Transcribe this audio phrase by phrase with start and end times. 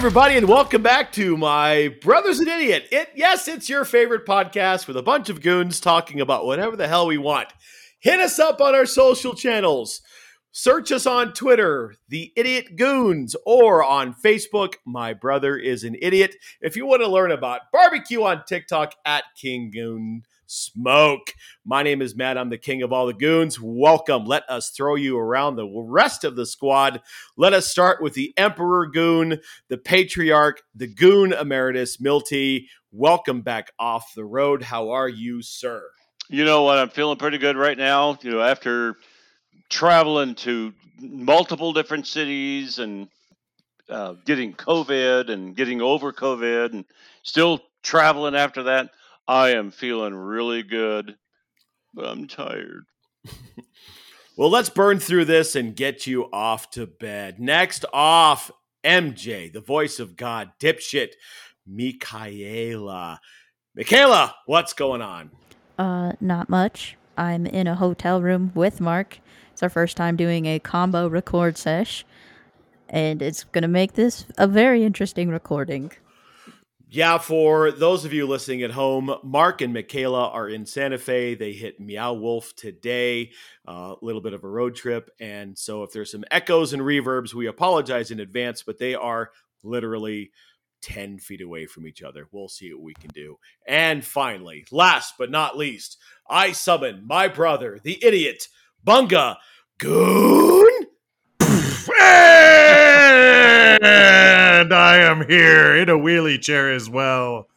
[0.00, 2.88] everybody, and welcome back to my Brothers an Idiot.
[2.90, 6.88] It yes, it's your favorite podcast with a bunch of goons talking about whatever the
[6.88, 7.52] hell we want.
[7.98, 10.00] Hit us up on our social channels.
[10.52, 16.34] Search us on Twitter, The Idiot Goons, or on Facebook, My Brother is an Idiot.
[16.62, 21.32] If you want to learn about barbecue on TikTok, at King Goon Smoke.
[21.64, 22.36] My name is Matt.
[22.36, 23.60] I'm the king of all the goons.
[23.60, 24.24] Welcome.
[24.24, 27.00] Let us throw you around the rest of the squad.
[27.36, 32.68] Let us start with the Emperor Goon, the Patriarch, the Goon Emeritus, Milty.
[32.90, 34.62] Welcome back off the road.
[34.62, 35.84] How are you, sir?
[36.28, 36.78] You know what?
[36.78, 38.18] I'm feeling pretty good right now.
[38.20, 38.96] You know, after
[39.68, 43.06] traveling to multiple different cities and
[43.88, 46.84] uh, getting COVID and getting over COVID and
[47.22, 48.90] still traveling after that,
[49.30, 51.14] I am feeling really good,
[51.94, 52.86] but I'm tired.
[54.36, 57.38] well, let's burn through this and get you off to bed.
[57.38, 58.50] Next off,
[58.82, 61.10] MJ, the voice of God, dipshit,
[61.64, 63.20] Michaela.
[63.76, 65.30] Michaela, what's going on?
[65.78, 66.96] Uh, not much.
[67.16, 69.20] I'm in a hotel room with Mark.
[69.52, 72.04] It's our first time doing a combo record sesh,
[72.88, 75.92] and it's gonna make this a very interesting recording.
[76.92, 81.36] Yeah, for those of you listening at home, Mark and Michaela are in Santa Fe.
[81.36, 83.30] They hit Meow Wolf today,
[83.64, 85.08] a uh, little bit of a road trip.
[85.20, 89.30] And so if there's some echoes and reverbs, we apologize in advance, but they are
[89.62, 90.32] literally
[90.82, 92.26] 10 feet away from each other.
[92.32, 93.38] We'll see what we can do.
[93.68, 95.96] And finally, last but not least,
[96.28, 98.48] I summon my brother, the idiot,
[98.84, 99.36] Bunga
[99.78, 100.86] Goon.
[104.70, 107.48] And I am here in a wheelie chair as well.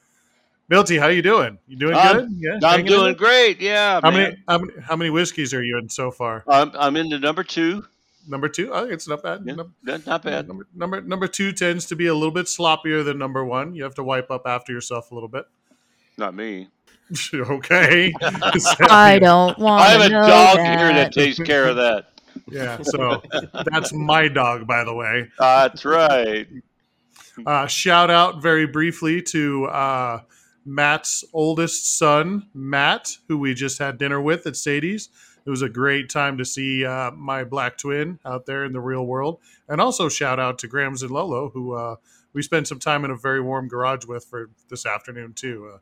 [0.68, 1.60] Milty, how you doing?
[1.68, 2.30] You doing I'm, good?
[2.40, 3.62] Yeah, I'm doing great.
[3.62, 4.00] Yeah.
[4.02, 4.14] How man.
[4.14, 6.44] many, how many how many whiskeys are you in so far?
[6.48, 7.86] I'm I'm into number two.
[8.28, 9.44] Number two, oh, it's not bad.
[9.46, 10.48] Yeah, not bad.
[10.48, 13.76] Number, number number two tends to be a little bit sloppier than number one.
[13.76, 15.46] You have to wipe up after yourself a little bit.
[16.18, 16.70] Not me.
[17.34, 18.12] okay.
[18.22, 19.84] I don't want.
[19.84, 20.80] I have a dog that.
[20.80, 22.08] here that takes care of that.
[22.50, 23.22] Yeah, so
[23.72, 25.30] that's my dog, by the way.
[25.38, 26.48] That's right.
[27.46, 30.22] Uh, shout out very briefly to uh,
[30.66, 35.10] Matt's oldest son, Matt, who we just had dinner with at Sadie's.
[35.46, 38.80] It was a great time to see uh, my black twin out there in the
[38.80, 39.40] real world.
[39.68, 41.96] And also shout out to Grams and Lolo, who uh,
[42.34, 45.74] we spent some time in a very warm garage with for this afternoon too.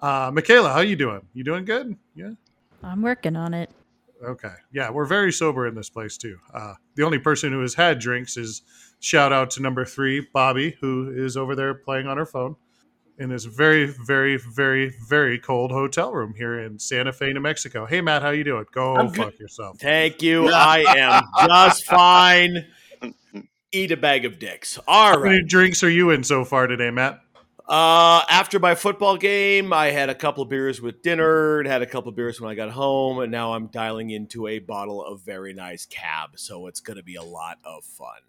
[0.00, 1.22] Uh, uh, Michaela, how you doing?
[1.34, 1.96] You doing good?
[2.14, 2.32] Yeah.
[2.82, 3.70] I'm working on it.
[4.24, 4.52] Okay.
[4.72, 6.38] Yeah, we're very sober in this place too.
[6.52, 8.62] Uh, the only person who has had drinks is
[9.00, 12.56] shout out to number three, Bobby, who is over there playing on her phone
[13.18, 17.86] in this very, very, very, very cold hotel room here in Santa Fe, New Mexico.
[17.86, 18.66] Hey, Matt, how you doing?
[18.72, 19.40] Go I'm fuck good.
[19.40, 19.78] yourself.
[19.78, 20.48] Thank you.
[20.48, 22.66] I am just fine.
[23.72, 24.78] Eat a bag of dicks.
[24.86, 25.32] All how right.
[25.32, 27.20] many drinks are you in so far today, Matt?
[27.68, 31.82] Uh, after my football game, I had a couple of beers with dinner and had
[31.82, 35.04] a couple of beers when I got home, and now I'm dialing into a bottle
[35.04, 36.30] of very nice cab.
[36.36, 38.20] So it's going to be a lot of fun.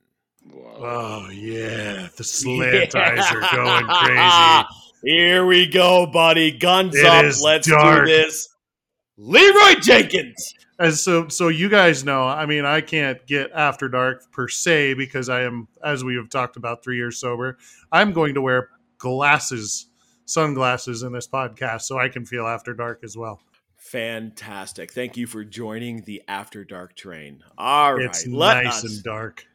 [0.53, 3.01] Oh yeah, the slant yeah.
[3.01, 4.67] eyes are going crazy.
[5.03, 6.51] Here we go, buddy.
[6.51, 7.33] Guns it up.
[7.41, 8.05] Let's dark.
[8.05, 8.49] do this.
[9.17, 10.53] Leroy Jenkins.
[10.79, 12.23] As so, so you guys know.
[12.23, 16.29] I mean, I can't get after dark per se because I am, as we have
[16.29, 17.57] talked about, three years sober.
[17.91, 18.69] I'm going to wear
[18.99, 19.87] glasses,
[20.25, 23.39] sunglasses in this podcast, so I can feel after dark as well.
[23.77, 24.91] Fantastic!
[24.91, 27.43] Thank you for joining the after dark train.
[27.57, 29.45] All right, it's nice us, and dark.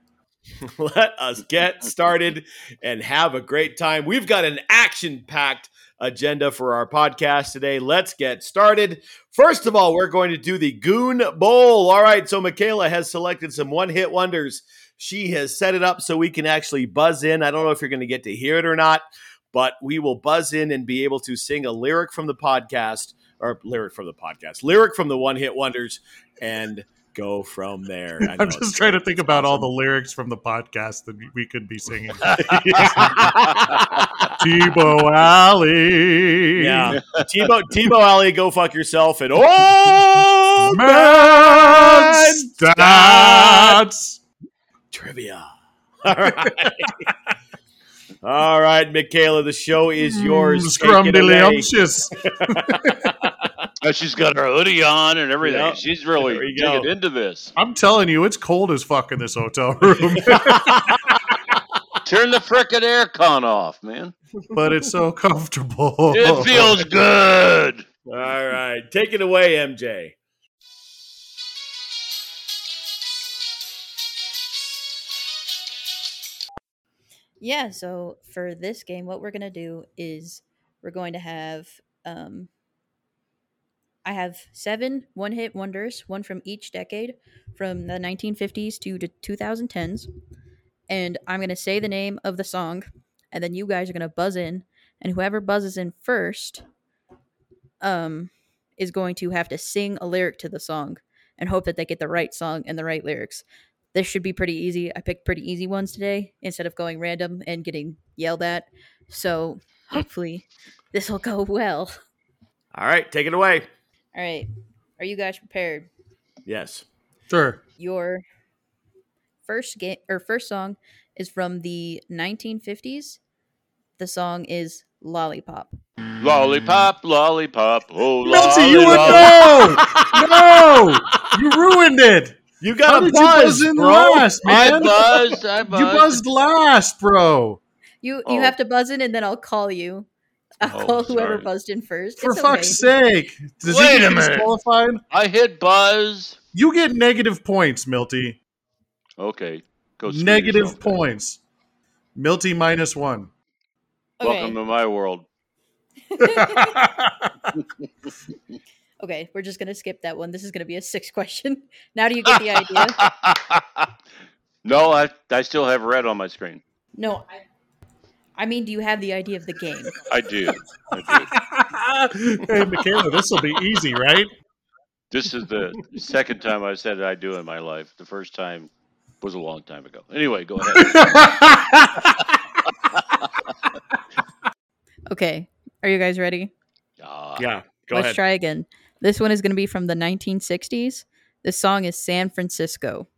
[0.79, 2.45] Let us get started
[2.83, 4.05] and have a great time.
[4.05, 5.71] We've got an action packed
[6.01, 7.79] agenda for our podcast today.
[7.79, 9.03] Let's get started.
[9.31, 11.91] First of all, we're going to do the Goon Bowl.
[11.91, 14.63] All right, so Michaela has selected some one hit wonders.
[14.97, 17.43] She has set it up so we can actually buzz in.
[17.43, 19.03] I don't know if you're going to get to hear it or not,
[19.53, 23.15] but we will buzz in and be able to sing a lyric from the podcast
[23.39, 26.01] or lyric from the podcast, lyric from the one hit wonders.
[26.41, 26.85] And
[27.15, 28.21] go from there.
[28.39, 31.69] I'm just trying to think about all the lyrics from the podcast that we could
[31.69, 32.11] be singing.
[34.43, 36.65] Tebow Alley.
[36.65, 37.01] Yeah.
[37.17, 42.15] Tebow Tebow Alley, go fuck yourself and oh man
[42.55, 44.21] stats.
[44.91, 45.47] Trivia.
[46.05, 46.53] All right.
[48.25, 50.79] All right, Michaela, the show is yours.
[50.79, 53.32] Mm, Scrumdiddlyumptious.
[53.85, 55.59] Oh, she's got her hoodie on and everything.
[55.59, 55.75] Yep.
[55.75, 57.53] She's really getting into this.
[57.57, 59.97] I'm telling you, it's cold as fuck in this hotel room.
[62.05, 64.15] Turn the frickin' aircon off, man.
[64.51, 66.13] But it's so comfortable.
[66.15, 67.85] It feels good.
[68.07, 68.83] All right.
[68.91, 70.13] Take it away, MJ.
[77.41, 80.43] Yeah, so for this game, what we're gonna do is
[80.83, 81.69] we're going to have
[82.05, 82.49] um
[84.05, 87.15] I have seven one hit wonders, one from each decade,
[87.57, 90.09] from the 1950s to the 2010s.
[90.89, 92.83] And I'm gonna say the name of the song,
[93.31, 94.65] and then you guys are gonna buzz in,
[95.01, 96.63] and whoever buzzes in first
[97.81, 98.31] um
[98.77, 100.97] is going to have to sing a lyric to the song
[101.39, 103.45] and hope that they get the right song and the right lyrics.
[103.95, 104.95] This should be pretty easy.
[104.95, 108.65] I picked pretty easy ones today instead of going random and getting yelled at.
[109.09, 109.61] So
[109.91, 110.47] hopefully
[110.93, 111.91] this will go well.
[112.75, 113.63] All right, take it away.
[114.17, 114.49] All right.
[114.99, 115.89] Are you guys prepared?
[116.45, 116.85] Yes.
[117.29, 117.63] Sure.
[117.79, 118.21] Your
[119.47, 120.77] first game or first song
[121.17, 123.19] is from the 1950s.
[123.99, 125.75] The song is Lollipop.
[125.99, 130.29] Lollipop, lollipop, oh Melty, you were lollipop.
[130.31, 130.99] no, no,
[131.41, 132.37] you ruined it.
[132.61, 133.87] You How got a did you buzz, buzz in bro.
[133.89, 134.83] last, I man?
[134.85, 135.81] buzzed, I buzzed.
[135.81, 137.61] You buzzed last, bro.
[138.01, 138.41] You you Oh.
[138.41, 140.07] have to buzz in and then I'll call you.
[140.63, 141.43] I'll Oh, call whoever sorry.
[141.43, 142.21] buzzed in first.
[142.21, 143.23] For It's fuck's okay.
[143.23, 143.39] sake.
[143.61, 144.29] Does Wait he a minute.
[144.29, 144.91] disqualified?
[145.11, 146.39] I hit buzz.
[146.55, 148.41] You get negative points, Milty.
[149.19, 149.63] Okay,
[149.99, 150.95] go Negative yourself, then.
[150.95, 151.39] points.
[152.15, 153.29] Milty minus one.
[154.21, 155.25] Welcome to my world.
[159.03, 160.31] Okay, we're just gonna skip that one.
[160.31, 161.63] This is gonna be a six question.
[161.97, 162.87] Now do you get the idea?
[164.65, 166.63] no, I I still have red on my screen.
[166.97, 167.41] No, I,
[168.43, 169.85] I mean, do you have the idea of the game?
[170.11, 170.53] I do.
[170.91, 172.45] I do.
[172.49, 174.27] hey, Michaela, this will be easy, right?
[175.13, 177.95] This is the second time I said I do in my life.
[177.99, 178.69] The first time
[179.23, 180.01] was a long time ago.
[180.13, 180.77] Anyway, go ahead.
[185.11, 185.49] Okay,
[185.83, 186.53] are you guys ready?
[187.03, 188.15] Ah, Yeah, go Let's ahead.
[188.15, 188.67] try again.
[189.01, 191.05] This one is gonna be from the 1960s.
[191.43, 193.09] This song is San Francisco.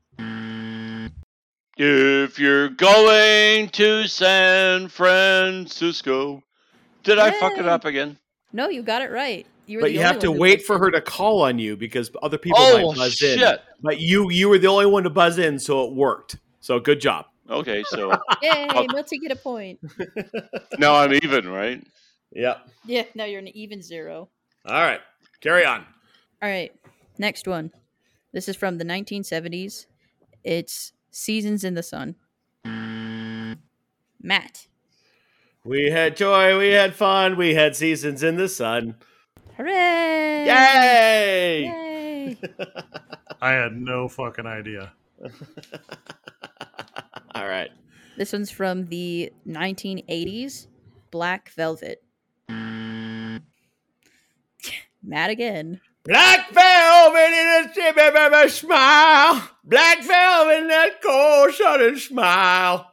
[1.76, 6.42] If you're going to San Francisco,
[7.02, 8.16] did I fuck it up again?
[8.52, 9.44] No, you got it right.
[9.66, 12.60] You But you have to wait for her to call on you because other people
[12.60, 13.58] Oh might buzz in.
[13.82, 16.36] But you you were the only one to buzz in, so it worked.
[16.60, 17.26] So good job.
[17.50, 18.12] Okay, so
[18.42, 18.86] Yay.
[18.92, 19.80] Milty get a point.
[20.78, 21.84] now I'm even, right?
[22.32, 22.68] Yep.
[22.84, 24.28] Yeah, now you're an even zero.
[24.66, 25.00] All right.
[25.40, 25.84] Carry on.
[26.42, 26.72] All right,
[27.18, 27.70] next one.
[28.32, 29.86] This is from the 1970s.
[30.42, 32.16] It's Seasons in the Sun.
[34.20, 34.66] Matt.
[35.64, 38.96] We had joy, we had fun, we had seasons in the sun.
[39.56, 40.46] Hooray!
[40.46, 41.64] Yay!
[41.64, 42.36] Yay!
[43.40, 44.92] I had no fucking idea.
[47.34, 47.70] All right.
[48.16, 50.66] This one's from the 1980s.
[51.10, 52.02] Black Velvet.
[52.48, 53.40] Matt
[55.30, 55.80] again.
[56.04, 59.50] Black velvet in a chip of a smile.
[59.64, 62.90] Black velvet in that cold southern smile.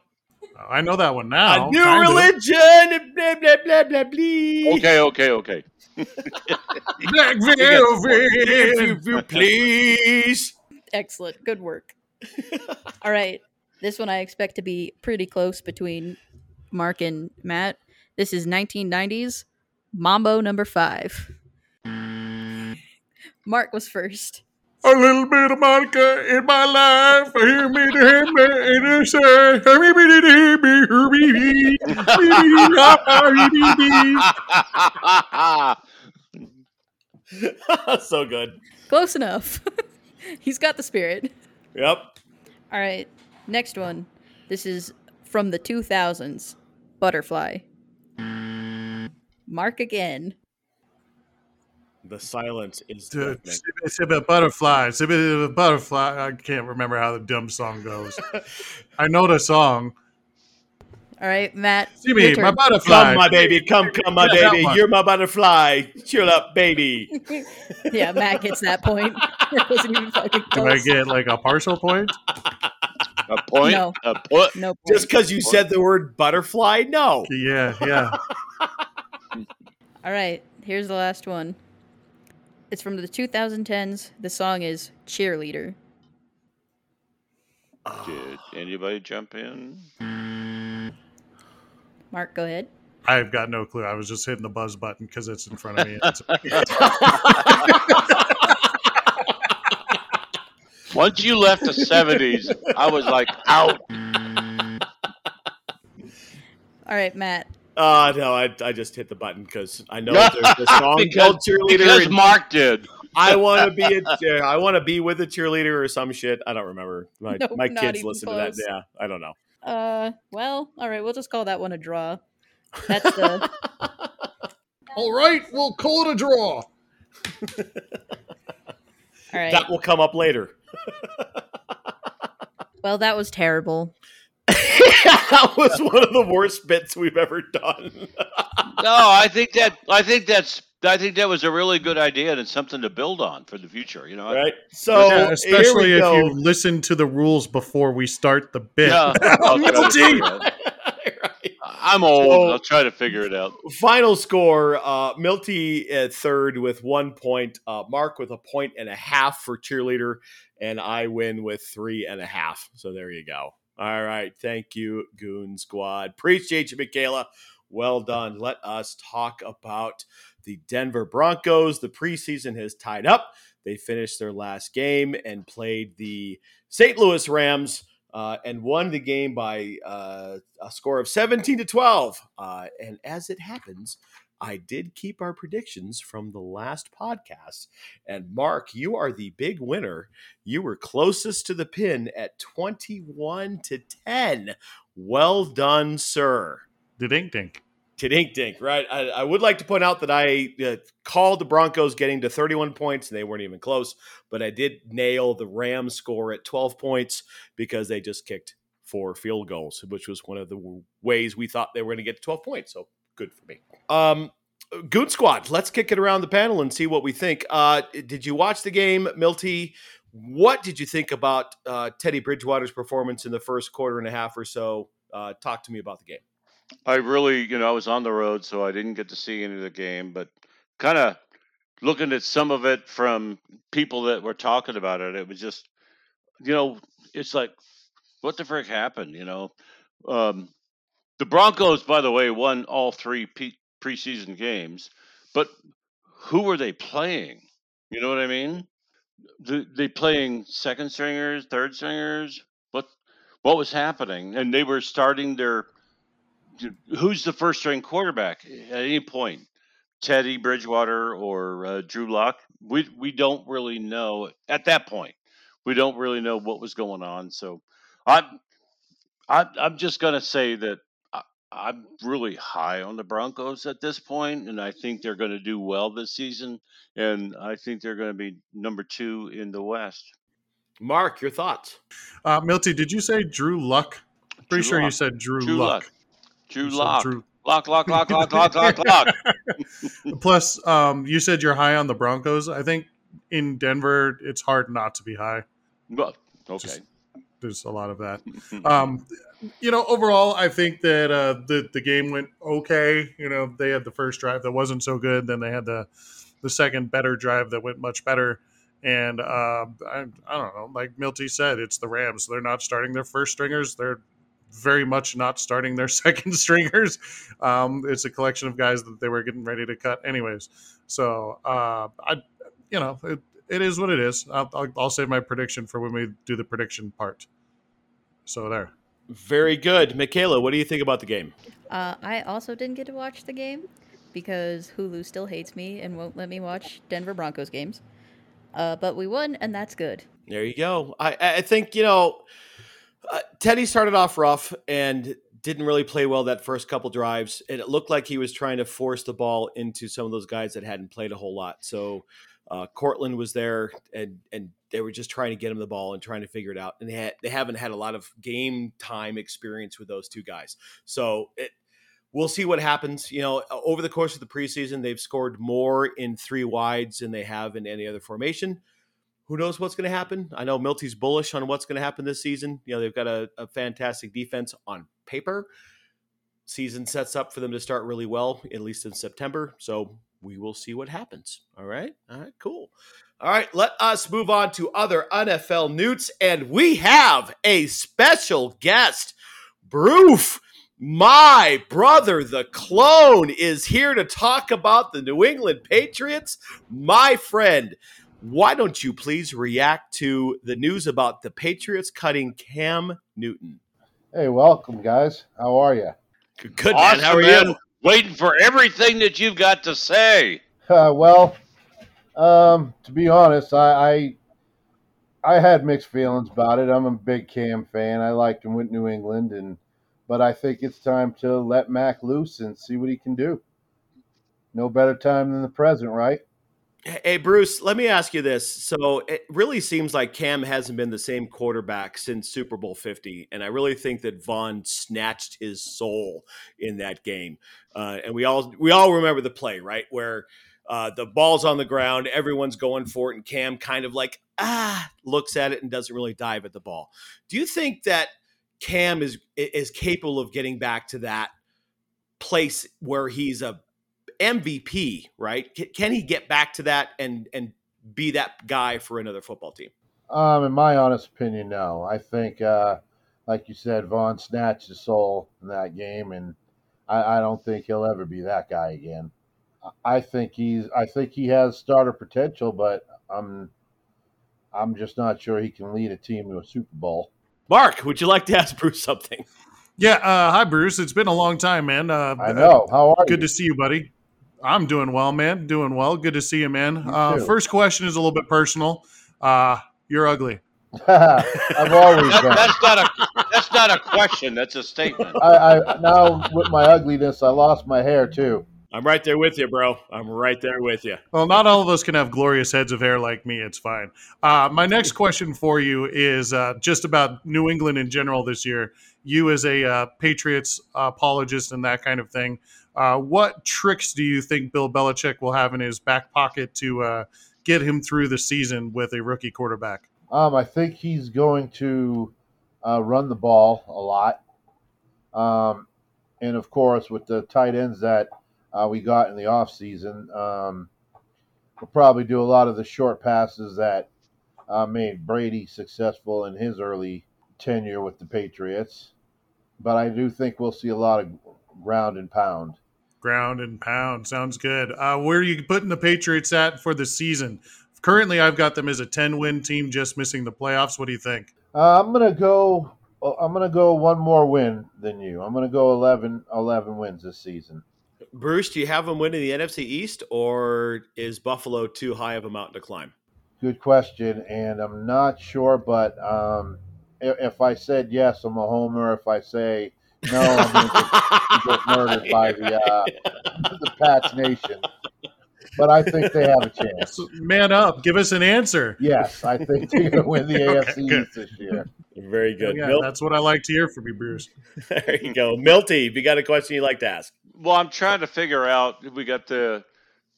[0.70, 1.68] I know that one now.
[1.68, 2.14] a new kind of.
[2.14, 3.12] religion.
[3.14, 4.74] Blah, blah, blah, blah, blah.
[4.76, 5.64] Okay, okay, okay.
[5.96, 9.06] Black velvet, If Velvet.
[9.06, 10.54] you please.
[10.92, 11.42] Excellent.
[11.44, 11.94] Good work.
[13.02, 13.40] All right.
[13.80, 16.16] This one I expect to be pretty close between
[16.70, 17.78] Mark and Matt.
[18.16, 19.44] This is 1990s
[19.92, 21.32] Mambo number five.
[23.46, 24.42] Mark was first.
[24.84, 27.32] A little bit of Monica in my life.
[27.34, 28.44] Hear me to hear me
[28.96, 31.76] and say, hear me to hear me, hear me,
[38.00, 38.60] so good.
[38.88, 39.60] Close enough.
[40.40, 41.32] He's got the spirit.
[41.74, 41.98] Yep.
[42.72, 43.08] All right.
[43.46, 44.06] Next one.
[44.48, 44.92] This is
[45.24, 46.56] from the 2000s
[46.98, 47.58] Butterfly.
[49.46, 50.34] Mark again.
[52.04, 53.40] The silence is Dude.
[53.44, 54.88] It's a butterfly.
[54.88, 56.26] It's a bit of a butterfly.
[56.26, 58.18] I can't remember how the dumb song goes.
[58.98, 59.92] I know the song.
[61.20, 61.96] All right, Matt.
[61.96, 63.04] See your me, my butterfly.
[63.04, 63.60] Come, my baby.
[63.60, 64.66] Come, come, my Yeah, baby.
[64.74, 65.82] You're my butterfly.
[66.04, 67.08] Chill up, baby.
[67.92, 69.16] yeah, Matt gets that point.
[69.52, 70.84] It wasn't even fucking Do I close.
[70.84, 72.10] get like a partial point?
[73.28, 73.72] A point?
[73.72, 73.92] No.
[74.02, 74.56] A put?
[74.56, 74.78] no point.
[74.88, 76.84] Just because you said the word butterfly?
[76.88, 77.26] No.
[77.30, 78.16] Yeah, yeah.
[80.02, 81.54] All right, here's the last one.
[82.72, 84.12] It's from the 2010s.
[84.18, 85.74] The song is Cheerleader.
[88.06, 89.76] Did anybody jump in?
[92.10, 92.68] Mark, go ahead.
[93.04, 93.84] I've got no clue.
[93.84, 95.98] I was just hitting the buzz button because it's in front of me.
[100.94, 103.82] Once you left the 70s, I was like out.
[106.86, 107.48] All right, Matt.
[107.76, 111.14] Uh, no, I, I just hit the button because I know there's a song Because-
[111.16, 111.78] called cheerleader.
[111.78, 112.86] Because and Mark did.
[113.16, 116.12] I want to be a cheer- I want to be with a cheerleader or some
[116.12, 116.40] shit.
[116.46, 117.08] I don't remember.
[117.20, 118.56] My Nope, my kids listen close.
[118.56, 118.68] to that.
[118.68, 119.32] Yeah, I don't know.
[119.62, 121.02] Uh, well, all right.
[121.04, 122.16] We'll just call that one a draw.
[122.88, 123.50] That's the
[124.96, 126.62] All right, we'll call it a draw.
[126.62, 126.64] all
[129.32, 129.52] right.
[129.52, 130.56] That will come up later.
[132.82, 133.94] well, that was terrible.
[134.48, 137.90] That was one of the worst bits we've ever done.
[138.82, 142.32] No, I think that I think that's I think that was a really good idea
[142.32, 144.08] and it's something to build on for the future.
[144.08, 144.54] You know, right?
[144.72, 146.16] So, Yeah, especially if go.
[146.16, 148.88] you listen to the rules before we start the bit.
[148.88, 150.00] Yeah, I'll try to Guilty.
[150.00, 150.52] figure it out.
[151.22, 151.52] Right.
[151.64, 152.24] I'm old.
[152.32, 153.52] So- I'll try to figure it out.
[153.80, 158.88] Final score: uh, Milty at third with one point, uh, Mark with a point and
[158.88, 160.16] a half for cheerleader,
[160.60, 162.68] and I win with three and a half.
[162.74, 163.54] So there you go.
[163.82, 166.10] All right, thank you, Goon Squad.
[166.10, 167.26] Appreciate you, Michaela.
[167.68, 168.38] Well done.
[168.38, 170.04] Let us talk about
[170.44, 171.80] the Denver Broncos.
[171.80, 173.32] The preseason has tied up.
[173.64, 176.96] They finished their last game and played the St.
[176.96, 177.82] Louis Rams
[178.14, 182.20] uh, and won the game by uh, a score of 17 to 12.
[182.38, 183.98] Uh, and as it happens,
[184.42, 187.68] I did keep our predictions from the last podcast.
[188.08, 190.08] And Mark, you are the big winner.
[190.44, 194.56] You were closest to the pin at 21 to 10.
[194.96, 196.58] Well done, sir.
[196.98, 197.62] Dink dink.
[197.96, 198.84] Dink dink, right?
[198.90, 202.30] I, I would like to point out that I uh, called the Broncos getting to
[202.30, 203.94] 31 points, and they weren't even close.
[204.28, 207.22] But I did nail the Rams score at 12 points
[207.54, 211.68] because they just kicked four field goals, which was one of the ways we thought
[211.74, 212.72] they were going to get to 12 points.
[212.72, 213.60] So good for me.
[213.88, 214.30] Um,
[214.88, 217.44] Goon Squad, let's kick it around the panel and see what we think.
[217.50, 219.74] Uh, did you watch the game, Milty?
[220.12, 224.10] What did you think about uh, Teddy Bridgewater's performance in the first quarter and a
[224.10, 224.88] half or so?
[225.12, 226.18] Uh, talk to me about the game.
[226.86, 229.44] I really, you know, I was on the road, so I didn't get to see
[229.44, 230.28] any of the game, but
[230.78, 231.16] kind of
[231.82, 233.38] looking at some of it from
[233.70, 235.68] people that were talking about it, it was just,
[236.40, 236.78] you know,
[237.12, 237.50] it's like,
[238.22, 239.14] what the frick happened?
[239.14, 239.52] You know,
[240.08, 240.48] um,
[241.22, 243.28] the Broncos, by the way, won all three
[243.80, 244.90] preseason games,
[245.32, 245.46] but
[246.04, 247.40] who were they playing?
[247.90, 248.66] You know what I mean?
[249.46, 252.42] Th- They playing second stringers, third stringers.
[252.72, 252.88] What
[253.42, 254.34] what was happening?
[254.34, 255.66] And they were starting their
[256.98, 259.42] who's the first string quarterback at any point?
[260.00, 262.40] Teddy Bridgewater or uh, Drew Lock?
[262.60, 265.14] We we don't really know at that point.
[265.64, 267.30] We don't really know what was going on.
[267.30, 267.62] So
[268.08, 268.40] I'm
[269.28, 270.91] I'm, I'm just gonna say that I,
[271.54, 275.38] I'm really high on the Broncos at this point, and I think they're going to
[275.38, 276.60] do well this season,
[276.96, 280.04] and I think they're going to be number two in the West.
[280.80, 281.78] Mark, your thoughts?
[282.24, 284.00] Uh, Milty, did you say Drew Luck?
[284.48, 285.82] Pretty Drew sure you said Drew, Drew Luck.
[285.84, 285.92] Luck.
[286.48, 287.02] Drew You said Lock.
[287.02, 289.14] Drew- Lock, lock, lock, lock, lock, lock, lock.
[290.20, 292.48] Plus, um, you said you're high on the Broncos.
[292.48, 292.86] I think
[293.32, 295.42] in Denver, it's hard not to be high.
[295.90, 296.14] Well,
[296.48, 296.58] okay.
[296.68, 296.82] Just-
[297.42, 298.20] There's a lot of that.
[298.64, 299.06] Um,
[299.60, 303.12] you know, overall, I think that uh, the the game went okay.
[303.18, 305.26] You know, they had the first drive that wasn't so good.
[305.26, 305.88] Then they had the
[306.42, 308.40] the second better drive that went much better.
[308.84, 312.26] And uh, I, I don't know, like Milty said, it's the Rams.
[312.26, 313.76] They're not starting their first stringers.
[313.76, 314.00] They're
[314.50, 316.98] very much not starting their second stringers.
[317.40, 320.48] Um, it's a collection of guys that they were getting ready to cut, anyways.
[320.86, 322.16] So uh, I,
[322.70, 323.20] you know, it,
[323.52, 324.26] it is what it is.
[324.32, 327.26] I'll, I'll, I'll save my prediction for when we do the prediction part.
[328.24, 328.70] So there.
[329.08, 329.96] Very good.
[329.96, 331.34] Michaela, what do you think about the game?
[331.70, 333.68] Uh, I also didn't get to watch the game
[334.12, 337.82] because Hulu still hates me and won't let me watch Denver Broncos games.
[338.54, 340.04] Uh, but we won, and that's good.
[340.28, 340.94] There you go.
[340.98, 342.22] I, I think, you know,
[343.10, 347.42] uh, Teddy started off rough and didn't really play well that first couple drives.
[347.48, 350.26] And it looked like he was trying to force the ball into some of those
[350.26, 351.64] guys that hadn't played a whole lot.
[351.64, 352.04] So
[352.52, 355.94] uh, Cortland was there and, and they were just trying to get him the ball
[355.94, 356.74] and trying to figure it out.
[356.80, 360.22] And they, had, they haven't had a lot of game time experience with those two
[360.22, 360.58] guys.
[360.84, 361.50] So it,
[362.12, 363.10] we'll see what happens.
[363.10, 367.10] You know, over the course of the preseason, they've scored more in three wides than
[367.10, 368.60] they have in any other formation.
[369.26, 370.30] Who knows what's going to happen?
[370.34, 372.60] I know Milty's bullish on what's going to happen this season.
[372.66, 375.46] You know, they've got a, a fantastic defense on paper.
[376.44, 379.54] Season sets up for them to start really well, at least in September.
[379.56, 381.40] So we will see what happens.
[381.58, 381.94] All right.
[382.10, 382.32] All right.
[382.38, 382.70] Cool.
[383.20, 383.52] All right.
[383.54, 386.10] Let us move on to other NFL newts.
[386.20, 389.14] And we have a special guest,
[389.68, 390.40] Broof.
[390.78, 396.38] My brother, the clone, is here to talk about the New England Patriots.
[396.68, 397.76] My friend,
[398.20, 403.60] why don't you please react to the news about the Patriots cutting Cam Newton?
[404.12, 405.24] Hey, welcome, guys.
[405.38, 405.90] How are you?
[406.56, 407.04] Good awesome, man.
[407.04, 407.46] How are man.
[407.48, 407.56] you?
[407.82, 410.40] Waiting for everything that you've got to say.
[410.68, 411.36] Uh, well,
[412.16, 414.16] um, to be honest, I,
[415.24, 416.70] I I had mixed feelings about it.
[416.70, 418.00] I'm a big Cam fan.
[418.00, 419.58] I liked him with New England, and
[420.08, 423.42] but I think it's time to let Mac loose and see what he can do.
[424.54, 426.20] No better time than the present, right?
[426.84, 428.50] Hey, Bruce, let me ask you this.
[428.50, 433.28] So it really seems like Cam hasn't been the same quarterback since Super Bowl 50.
[433.30, 436.24] And I really think that Von snatched his soul
[436.58, 437.38] in that game.
[437.72, 439.84] Uh, and we all we all remember the play, right?
[439.90, 440.26] Where
[440.68, 444.20] uh, the ball's on the ground, everyone's going for it, and Cam kind of like,
[444.38, 446.90] ah, looks at it and doesn't really dive at the ball.
[447.28, 448.08] Do you think that
[448.58, 451.30] Cam is is capable of getting back to that
[452.18, 453.60] place where he's a
[454.18, 455.48] MVP, right?
[455.74, 457.52] Can he get back to that and and
[457.94, 459.70] be that guy for another football team?
[460.10, 461.82] Um, in my honest opinion, no.
[461.82, 462.76] I think, uh,
[463.26, 466.34] like you said, Von snatched his soul in that game, and
[466.88, 469.10] I, I don't think he'll ever be that guy again.
[469.84, 470.68] I think he's.
[470.76, 473.50] I think he has starter potential, but I'm.
[474.54, 477.10] I'm just not sure he can lead a team to a Super Bowl.
[477.48, 479.24] Mark, would you like to ask Bruce something?
[479.78, 479.94] Yeah.
[479.94, 480.78] Uh, hi, Bruce.
[480.78, 481.90] It's been a long time, man.
[481.90, 482.66] Uh, I know.
[482.70, 483.16] How are good you?
[483.16, 483.92] Good to see you, buddy.
[484.42, 485.46] I'm doing well, man.
[485.46, 485.96] Doing well.
[485.96, 486.76] Good to see you, man.
[486.76, 488.84] You Uh, first question is a little bit personal.
[489.20, 489.58] Uh,
[489.88, 490.40] you're ugly.
[490.88, 492.34] I've always That, been.
[492.34, 494.34] that's not a that's not a question.
[494.34, 495.14] That's a statement.
[495.22, 498.46] I, I now with my ugliness, I lost my hair too.
[498.74, 499.76] I'm right there with you, bro.
[499.92, 500.96] I'm right there with you.
[501.12, 503.36] Well, not all of us can have glorious heads of hair like me.
[503.38, 503.90] It's fine.
[504.22, 508.46] Uh, my next question for you is uh, just about New England in general this
[508.46, 508.72] year.
[509.04, 512.38] You, as a uh, Patriots apologist and that kind of thing,
[512.74, 516.82] uh, what tricks do you think Bill Belichick will have in his back pocket to
[516.82, 517.04] uh,
[517.44, 519.88] get him through the season with a rookie quarterback?
[520.10, 522.12] Um, I think he's going to
[522.66, 524.22] uh, run the ball a lot,
[525.14, 525.66] um,
[526.20, 528.08] and of course with the tight ends that
[528.52, 530.68] uh, we got in the off season, um,
[531.60, 533.88] we'll probably do a lot of the short passes that
[534.48, 537.04] uh, made Brady successful in his early
[537.38, 538.92] tenure with the Patriots.
[539.60, 541.08] But I do think we'll see a lot of
[541.62, 542.54] ground and pound.
[543.02, 544.70] Ground and pound sounds good.
[544.78, 547.40] Uh, where are you putting the Patriots at for the season?
[547.82, 550.78] Currently, I've got them as a 10 win team, just missing the playoffs.
[550.78, 551.34] What do you think?
[551.52, 552.70] Uh, I'm gonna go.
[553.02, 555.20] I'm gonna go one more win than you.
[555.20, 557.64] I'm gonna go 11, 11 wins this season.
[558.12, 562.24] Bruce, do you have them winning the NFC East, or is Buffalo too high of
[562.24, 562.92] a mountain to climb?
[563.40, 566.56] Good question, and I'm not sure, but um,
[567.00, 568.92] if, if I said yes, I'm a homer.
[568.92, 569.72] If I say
[570.10, 572.84] no, I'm going to get murdered by the uh,
[573.60, 574.60] the Pats Nation.
[575.58, 576.98] But I think they have a chance.
[577.12, 577.82] Man up.
[577.82, 578.76] Give us an answer.
[578.80, 581.02] Yes, I think they're going to win the Okay, AFC good.
[581.02, 581.68] East this year.
[581.96, 582.56] Very good.
[582.56, 584.28] Yeah, Mil- that's what I like to hear from you, Bruce.
[584.68, 585.36] there you go.
[585.36, 587.12] Milty, if you got a question you'd like to ask.
[587.34, 588.94] Well, I'm trying to figure out.
[588.94, 589.62] We got the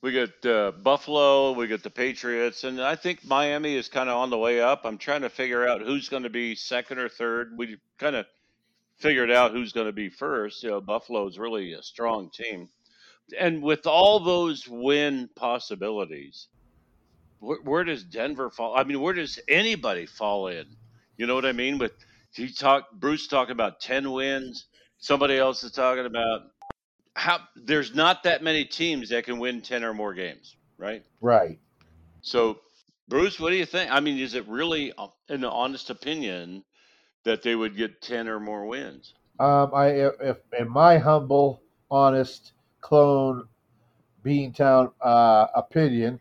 [0.02, 4.16] we got uh, Buffalo, we got the Patriots, and I think Miami is kind of
[4.16, 4.82] on the way up.
[4.84, 7.54] I'm trying to figure out who's going to be second or third.
[7.56, 8.26] We kind of
[8.98, 10.62] figured out who's going to be first.
[10.62, 12.68] You know, Buffalo's really a strong team,
[13.38, 16.48] and with all those win possibilities,
[17.40, 18.76] where, where does Denver fall?
[18.76, 20.66] I mean, where does anybody fall in?
[21.16, 21.78] You know what I mean?
[21.78, 21.92] With
[22.32, 24.66] he talk Bruce talking about ten wins.
[24.98, 26.42] Somebody else is talking about
[27.14, 31.02] how there's not that many teams that can win 10 or more games, right?
[31.20, 31.58] Right.
[32.22, 32.58] So,
[33.08, 33.90] Bruce, what do you think?
[33.90, 36.64] I mean, is it really uh, an honest opinion
[37.24, 39.14] that they would get 10 or more wins?
[39.40, 43.48] Um, I, if in my humble, honest clone
[44.24, 46.20] Beantown uh, opinion,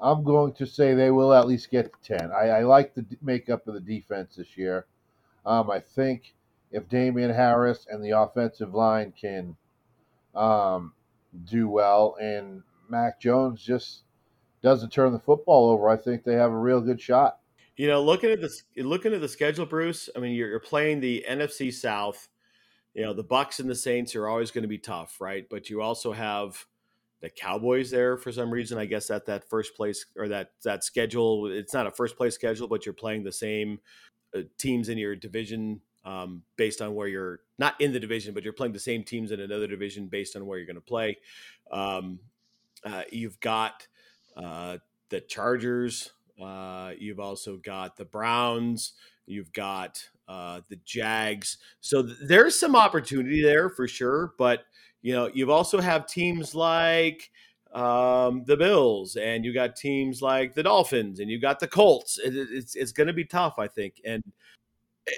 [0.00, 2.30] I'm going to say they will at least get to ten.
[2.32, 4.86] I, I like the makeup of the defense this year.
[5.46, 6.34] Um, I think
[6.70, 9.56] if Damien Harris and the offensive line can
[10.34, 10.92] um,
[11.44, 14.02] do well, and Mac Jones just
[14.62, 17.38] doesn't turn the football over, I think they have a real good shot.
[17.76, 20.08] You know, looking at this, looking at the schedule, Bruce.
[20.14, 22.28] I mean, you're, you're playing the NFC South.
[22.94, 25.44] You know, the Bucs and the Saints are always going to be tough, right?
[25.50, 26.64] But you also have
[27.20, 28.78] the Cowboys there for some reason.
[28.78, 32.34] I guess that that first place or that that schedule, it's not a first place
[32.34, 33.80] schedule, but you're playing the same
[34.36, 38.44] uh, teams in your division um, based on where you're not in the division, but
[38.44, 41.18] you're playing the same teams in another division based on where you're going to play.
[41.72, 42.20] Um,
[42.84, 43.88] uh, you've got
[44.36, 46.12] uh, the Chargers.
[46.42, 48.94] Uh, you've also got the Browns.
[49.26, 51.58] You've got uh, the Jags.
[51.80, 54.32] So th- there's some opportunity there for sure.
[54.38, 54.64] But
[55.02, 57.30] you know, you've also have teams like
[57.72, 62.18] um, the Bills, and you got teams like the Dolphins, and you got the Colts.
[62.18, 64.00] It, it- it's it's going to be tough, I think.
[64.04, 64.22] And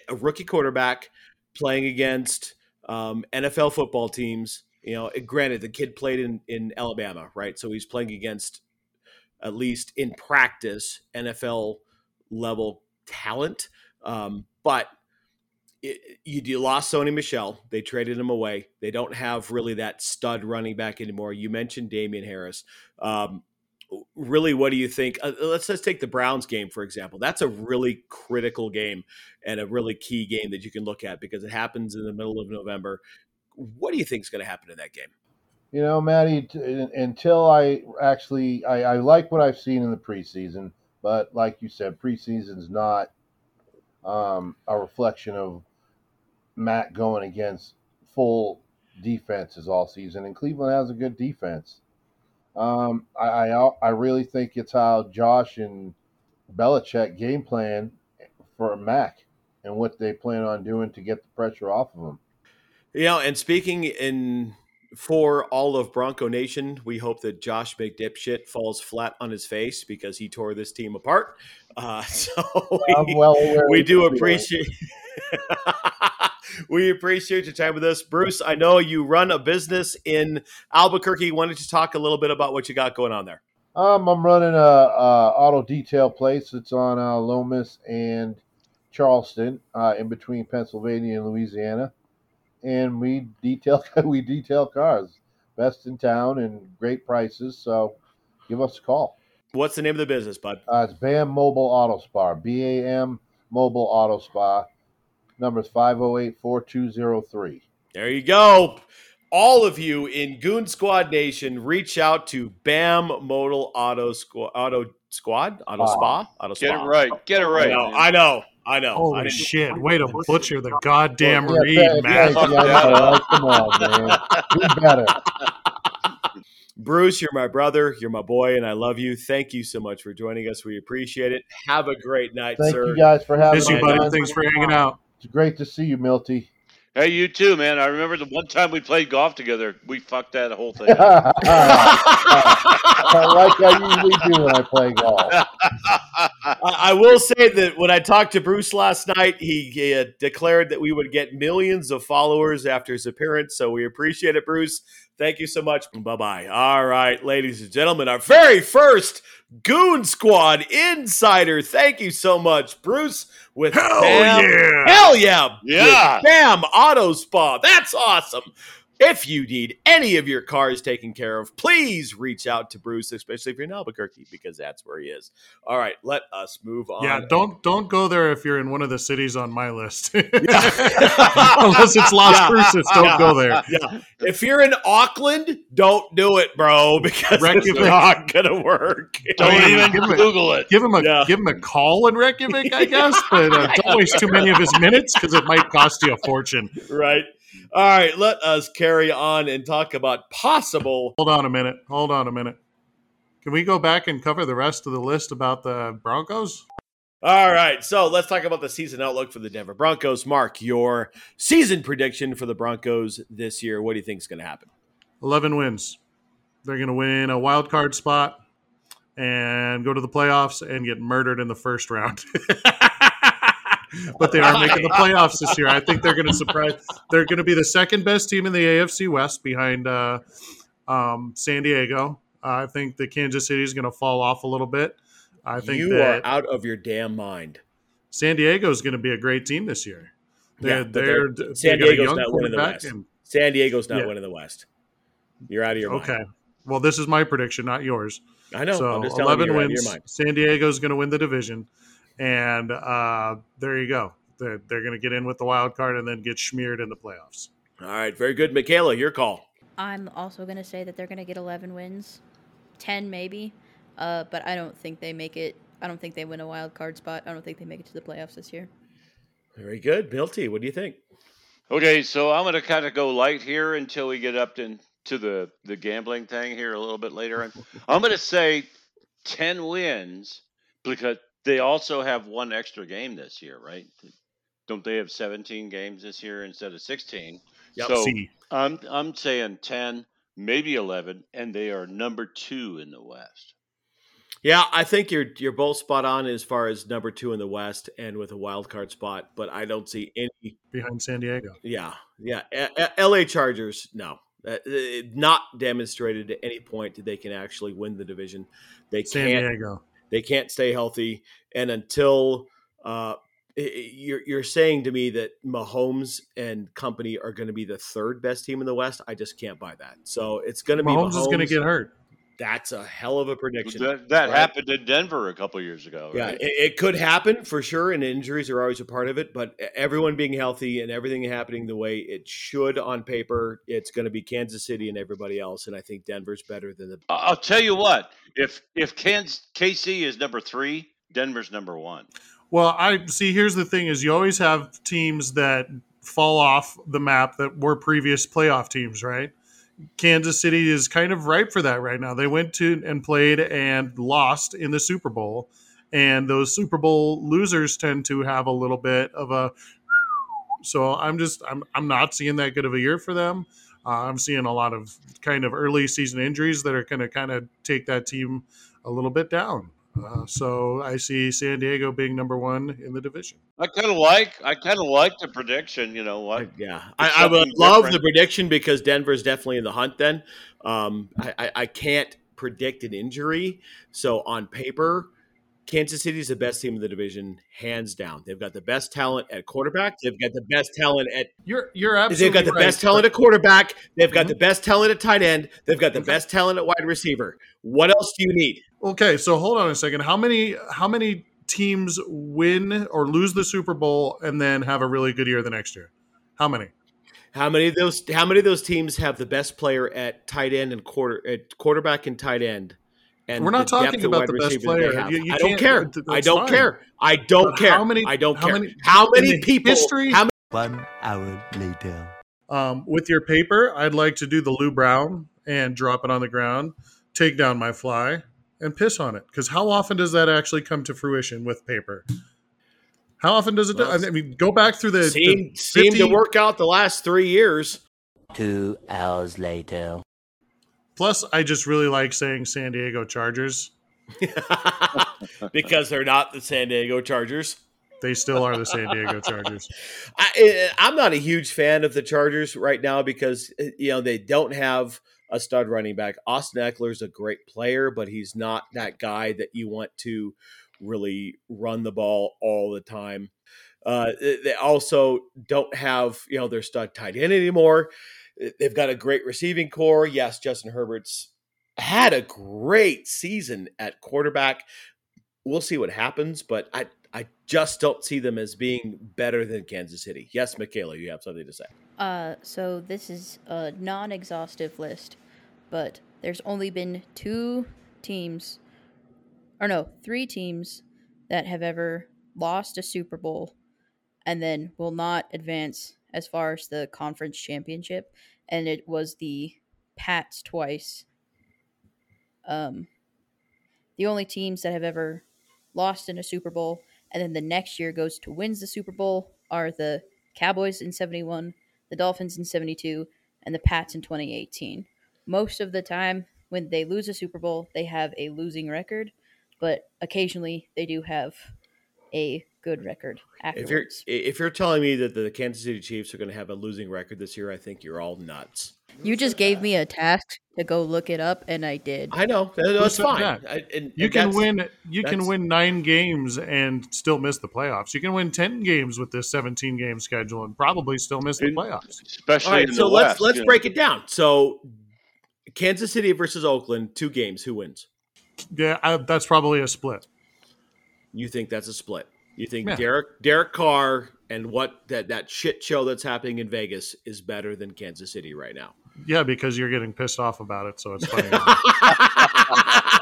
[0.09, 1.11] a rookie quarterback
[1.55, 2.55] playing against
[2.89, 4.65] um, NFL football teams.
[4.83, 7.59] You know, granted, the kid played in in Alabama, right?
[7.59, 8.63] So he's playing against
[9.47, 11.77] at least in practice NFL
[12.31, 13.69] level talent,
[14.05, 14.89] um, but
[15.83, 17.61] it, you, you lost Sony Michel.
[17.71, 18.67] They traded him away.
[18.81, 21.33] They don't have really that stud running back anymore.
[21.33, 22.65] You mentioned Damien Harris.
[22.99, 23.43] Um,
[24.17, 25.19] really, what do you think?
[25.23, 27.19] Uh, let's just take the Browns game for example.
[27.19, 29.05] That's a really critical game
[29.45, 32.13] and a really key game that you can look at because it happens in the
[32.13, 33.01] middle of November.
[33.55, 35.07] What do you think is going to happen in that game?
[35.77, 39.97] You know, Maddie, t- until I actually, I, I like what I've seen in the
[39.99, 43.11] preseason, but like you said, preseason's not
[44.03, 45.63] um, a reflection of
[46.57, 47.75] Matt going against
[48.15, 48.63] full
[49.03, 51.81] defenses all season, and Cleveland has a good defense.
[52.57, 55.93] Um, I, I I really think it's how Josh and
[56.57, 57.93] Belichick game plan
[58.57, 59.19] for Mac
[59.63, 62.19] and what they plan on doing to get the pressure off of him.
[62.95, 64.55] You know, and speaking in
[64.95, 69.85] for all of Bronco Nation, we hope that Josh McDipshit falls flat on his face
[69.85, 71.37] because he tore this team apart.
[71.77, 72.33] Uh, so
[73.07, 73.37] we, well
[73.71, 74.69] we do appreciate.
[76.69, 78.41] we appreciate your time with us, Bruce.
[78.45, 81.33] I know you run a business in Albuquerque.
[81.33, 83.43] Why don't you talk a little bit about what you got going on there?
[83.75, 86.55] Um, I'm running a, a auto detail place.
[86.55, 88.37] It's on uh, Lomas and
[88.91, 91.93] Charleston, uh, in between Pennsylvania and Louisiana
[92.67, 95.21] and we detail we detail cars,
[95.57, 97.57] best in town and great prices.
[97.57, 97.95] So
[98.49, 99.19] give us a call.
[99.53, 100.61] What's the name of the business, bud?
[100.69, 102.35] Uh, it's BAM Mobile Auto Spa.
[102.35, 104.67] B A M Mobile Auto Spa.
[105.39, 107.63] Number is 508 4203.
[107.95, 108.81] There you go.
[109.31, 114.87] All of you in Goon Squad Nation, reach out to BAM Modal Auto Squad, Auto
[115.11, 116.67] Squad, Auto Spa, Auto Spa.
[116.67, 117.27] Get it right.
[117.27, 117.69] Get it right.
[117.69, 117.93] I know.
[117.95, 118.43] I know.
[118.67, 118.95] I know.
[118.95, 119.79] Holy I shit!
[119.81, 122.35] Way to butcher the goddamn well, yeah, read, man.
[122.35, 124.19] Yeah, come on, man.
[124.51, 125.07] Do better.
[126.77, 127.95] Bruce, you're my brother.
[128.01, 129.17] You're my boy, and I love you.
[129.17, 130.65] Thank you so much for joining us.
[130.65, 131.45] We appreciate it.
[131.69, 132.87] Have a great night, Thank sir.
[132.87, 134.11] Thank you guys for having Miss you, buddy.
[134.11, 134.99] Thanks for hanging out.
[135.19, 136.51] It's great to see you, Milty.
[136.97, 137.79] Hey, you too, man.
[137.79, 139.77] I remember the one time we played golf together.
[139.87, 140.89] We fucked that whole thing.
[140.99, 141.35] I
[143.35, 145.21] like I usually do when I play golf.
[146.65, 150.71] I will say that when I talked to Bruce last night, he, he uh, declared
[150.71, 153.59] that we would get millions of followers after his appearance.
[153.59, 154.81] So we appreciate it, Bruce.
[155.19, 155.87] Thank you so much.
[155.93, 156.47] Bye bye.
[156.47, 159.23] All right, ladies and gentlemen, our very first
[159.63, 161.63] Goon Squad Insider.
[161.63, 163.27] Thank you so much, Bruce.
[163.55, 164.45] With hell Bam.
[164.45, 167.59] yeah, hell yeah, yeah, Bam Auto Spa.
[167.59, 168.43] That's awesome.
[168.99, 173.13] If you need any of your cars taken care of, please reach out to Bruce,
[173.13, 175.33] especially if you're in Albuquerque, because that's where he is.
[175.67, 177.05] All right, let us move on.
[177.05, 180.15] Yeah, don't don't go there if you're in one of the cities on my list.
[180.15, 182.49] Unless it's Las yeah.
[182.49, 183.19] Cruces, don't yeah.
[183.19, 183.63] go there.
[183.69, 187.69] Yeah, if you're in Auckland, don't do it, bro, because Reykjavik.
[187.69, 189.21] it's not gonna work.
[189.37, 190.69] Don't I mean, even Google a, it.
[190.71, 191.25] Give him a yeah.
[191.27, 194.57] give him a call in Reykjavik, I guess, but uh, don't waste too many of
[194.57, 196.71] his minutes because it might cost you a fortune.
[196.91, 197.25] Right.
[197.73, 201.15] All right, let us carry on and talk about possible.
[201.19, 201.77] Hold on a minute.
[201.89, 202.57] Hold on a minute.
[203.43, 206.67] Can we go back and cover the rest of the list about the Broncos?
[207.23, 210.27] All right, so let's talk about the season outlook for the Denver Broncos.
[210.27, 213.81] Mark, your season prediction for the Broncos this year.
[213.81, 214.69] What do you think is going to happen?
[215.23, 215.99] 11 wins.
[216.65, 218.39] They're going to win a wild card spot
[219.17, 222.23] and go to the playoffs and get murdered in the first round.
[224.19, 225.69] but they are making the playoffs this year.
[225.69, 226.75] I think they're going to surprise.
[227.11, 230.21] They're going to be the second best team in the AFC West behind uh,
[230.89, 232.21] um, San Diego.
[232.43, 234.97] Uh, I think the Kansas City is going to fall off a little bit.
[235.45, 237.61] I think you are out of your damn mind.
[238.11, 240.13] San Diego is going to be a great team this year.
[240.59, 242.85] They're, yeah, they're, they're San Diego's not winning the West.
[242.87, 244.07] And, San Diego's not yeah.
[244.07, 244.67] winning the West.
[245.49, 246.13] You're out of your okay.
[246.13, 246.23] mind.
[246.23, 246.31] Okay.
[246.65, 248.21] Well, this is my prediction, not yours.
[248.55, 248.79] I know.
[248.79, 249.89] So 11 wins.
[250.07, 251.67] San Diego's going to win the division
[252.19, 254.13] and uh, there you go.
[254.39, 256.89] They're, they're going to get in with the wild card and then get smeared in
[256.89, 257.49] the playoffs.
[257.81, 258.95] All right, very good, Michaela.
[258.95, 259.49] Your call.
[259.79, 262.21] I'm also going to say that they're going to get 11 wins,
[262.79, 263.53] 10 maybe,
[263.99, 265.57] uh, but I don't think they make it.
[265.83, 267.25] I don't think they win a wild card spot.
[267.27, 268.69] I don't think they make it to the playoffs this year.
[269.57, 270.49] Very good, Milty.
[270.49, 270.97] What do you think?
[271.71, 274.79] Okay, so I'm going to kind of go light here until we get up to,
[275.07, 277.51] to the the gambling thing here a little bit later.
[277.89, 278.65] I'm going to say
[279.25, 280.43] 10 wins
[280.85, 283.87] because they also have one extra game this year, right?
[284.67, 287.41] Don't they have 17 games this year instead of 16?
[287.77, 287.87] Yep.
[287.89, 288.05] So
[288.51, 290.05] I'm I'm saying 10,
[290.37, 293.55] maybe 11, and they are number two in the West.
[294.43, 297.47] Yeah, I think you're you're both spot on as far as number two in the
[297.47, 301.55] West and with a wild card spot, but I don't see any behind San Diego.
[301.63, 303.25] Yeah, yeah, a- a- L.A.
[303.25, 304.59] Chargers, no, uh,
[305.15, 308.47] not demonstrated at any point that they can actually win the division.
[308.91, 309.83] They San can't, Diego.
[310.11, 311.23] They can't stay healthy,
[311.55, 312.47] and until
[312.85, 313.17] Uh,
[313.57, 318.21] you're you're saying to me that Mahomes and company are going to be the third
[318.21, 319.01] best team in the West.
[319.09, 319.97] I just can't buy that.
[320.05, 321.21] So it's going to be Mahomes Mahomes.
[321.23, 321.97] is going to get hurt.
[322.39, 323.83] That's a hell of a prediction.
[323.83, 324.39] That, that right?
[324.39, 326.13] happened in Denver a couple years ago.
[326.15, 329.33] Yeah, it, it could happen for sure, and injuries are always a part of it.
[329.33, 334.05] But everyone being healthy and everything happening the way it should on paper, it's going
[334.05, 335.67] to be Kansas City and everybody else.
[335.67, 336.99] And I think Denver's better than the.
[337.09, 338.11] I- I'll tell you what.
[338.35, 342.07] If if Kansas, KC is number three, Denver's number one.
[342.51, 343.33] Well, I see.
[343.33, 345.69] Here's the thing: is you always have teams that
[346.03, 349.33] fall off the map that were previous playoff teams, right?
[349.97, 352.15] Kansas City is kind of ripe for that right now.
[352.15, 355.51] They went to and played and lost in the Super Bowl,
[355.93, 359.53] and those Super Bowl losers tend to have a little bit of a.
[360.63, 363.47] So I'm just I'm I'm not seeing that good of a year for them.
[363.85, 367.09] Uh, I'm seeing a lot of kind of early season injuries that are going to
[367.09, 368.43] kind of take that team
[368.85, 369.71] a little bit down.
[369.97, 373.39] Uh, so I see San Diego being number one in the division.
[373.59, 375.95] I kind of like I kind of like the prediction.
[375.95, 376.51] You know what?
[376.59, 379.97] Yeah, I, I would something love the prediction because Denver's definitely in the hunt.
[379.99, 380.23] Then
[380.65, 383.61] um, I, I, I can't predict an injury,
[383.93, 385.09] so on paper,
[385.67, 388.23] Kansas City is the best team in the division, hands down.
[388.27, 389.97] They've got the best talent at quarterback.
[390.03, 393.07] They've got the best talent at You're you're absolutely They've got the right, best talent
[393.07, 393.73] at quarterback.
[393.97, 394.31] They've got Mhm.
[394.31, 395.49] the best talent at tight end.
[395.65, 396.07] They've got the Okay.
[396.07, 397.39] best talent at wide receiver.
[397.63, 398.61] What else do you need?
[398.83, 400.03] Okay, so hold on a second.
[400.03, 401.25] How many how many
[401.57, 405.51] teams win or lose the Super Bowl and then have a really good year the
[405.51, 405.91] next year?
[406.39, 406.69] How many?
[407.33, 408.03] How many of those?
[408.13, 411.57] How many of those teams have the best player at tight end and quarter at
[411.59, 412.77] quarterback and tight end?
[413.29, 415.11] And We're not talking about the best receiver that they player.
[415.11, 415.91] You- you I don't care.
[416.09, 416.49] I don't fine.
[416.49, 416.81] care.
[417.01, 417.73] I don't But care.
[417.73, 418.53] how many- I don't how care.
[418.61, 419.71] many- how many people?
[419.71, 420.31] history- How many?
[420.51, 422.09] One hour later.
[422.49, 426.21] Um, with your paper, I'd like to do the Lou Brown and drop it on
[426.21, 426.73] the ground,
[427.15, 428.23] take down my fly,
[428.61, 429.27] and piss on it.
[429.27, 432.05] Because how often does that actually come to fruition with paper?
[433.19, 433.77] How often does it?
[433.77, 434.07] Well, do?
[434.07, 437.29] I mean, go back through the, Seem, the seem to work out the last three
[437.29, 437.81] years.
[438.35, 440.01] Two hours later.
[440.97, 443.71] Plus, I just really like saying San Diego Chargers.
[445.53, 447.57] because they're not the San Diego Chargers.
[448.03, 449.69] They still are the San Diego Chargers.
[450.19, 454.01] I, I'm not a huge fan of the Chargers right now because uh, you know
[454.01, 456.17] they don't have a stud running back.
[456.27, 460.35] Austin Ekeler is a great player, but he's not that guy that you want to
[460.81, 463.31] really run the ball all the time.
[463.85, 467.91] Uh, they also don't have you know their stud tight end anymore.
[468.59, 470.07] They've got a great receiving corps.
[470.07, 471.31] Yes, Justin Herbert's
[471.79, 474.65] had a great season at quarterback.
[475.45, 476.87] We'll see what happens, but I
[477.47, 480.29] just don't see them as being better than Kansas City.
[480.33, 481.65] Yes, Michaela, you have something to say.
[481.99, 485.17] Uh, so this is a non-exhaustive list,
[485.71, 487.67] but there's only been two
[488.03, 488.59] teams,
[489.61, 490.83] or no, three teams
[491.31, 493.55] that have ever lost a Super Bowl
[494.27, 498.13] and then will not advance as far as the conference championship,
[498.49, 499.55] and it was the
[499.97, 501.05] Pats twice.
[502.47, 502.87] Um,
[503.97, 505.23] the only teams that have ever
[505.73, 506.83] lost in a Super Bowl
[507.17, 510.03] and then the next year goes to wins the Super Bowl are the
[510.35, 511.55] Cowboys in 71,
[511.89, 513.07] the Dolphins in 72,
[513.45, 514.85] and the Pats in 2018.
[515.27, 519.13] Most of the time, when they lose a Super Bowl, they have a losing record,
[519.59, 521.33] but occasionally they do have
[522.13, 526.19] a good record If you're if you're telling me that the Kansas City Chiefs are
[526.19, 528.73] going to have a losing record this year, I think you're all nuts.
[529.05, 532.11] You just gave me a task to go look it up, and I did.
[532.13, 533.21] I know that- that's fine.
[533.21, 533.41] that?
[533.49, 534.69] I, and, You and can win.
[534.91, 537.95] You can win nine games and still miss the playoffs.
[537.95, 541.53] You can win ten games with this seventeen game schedule and probably still miss the
[541.53, 542.03] playoffs.
[542.05, 543.47] Especially All right, in so the let's West, let's you know.
[543.47, 544.03] break it down.
[544.07, 544.61] So,
[545.55, 547.45] Kansas City versus Oakland, two games.
[547.45, 547.87] Who wins?
[548.57, 550.09] Yeah, I, that's probably a split.
[551.13, 552.09] You think that's a split?
[552.37, 552.77] You think Yeah.
[552.77, 557.57] Derek Derek Carr and what that that shit show that's happening in Vegas is better
[557.57, 558.75] than Kansas City right now?
[559.07, 561.29] Yeah, because you're getting pissed off about it, so it's funny.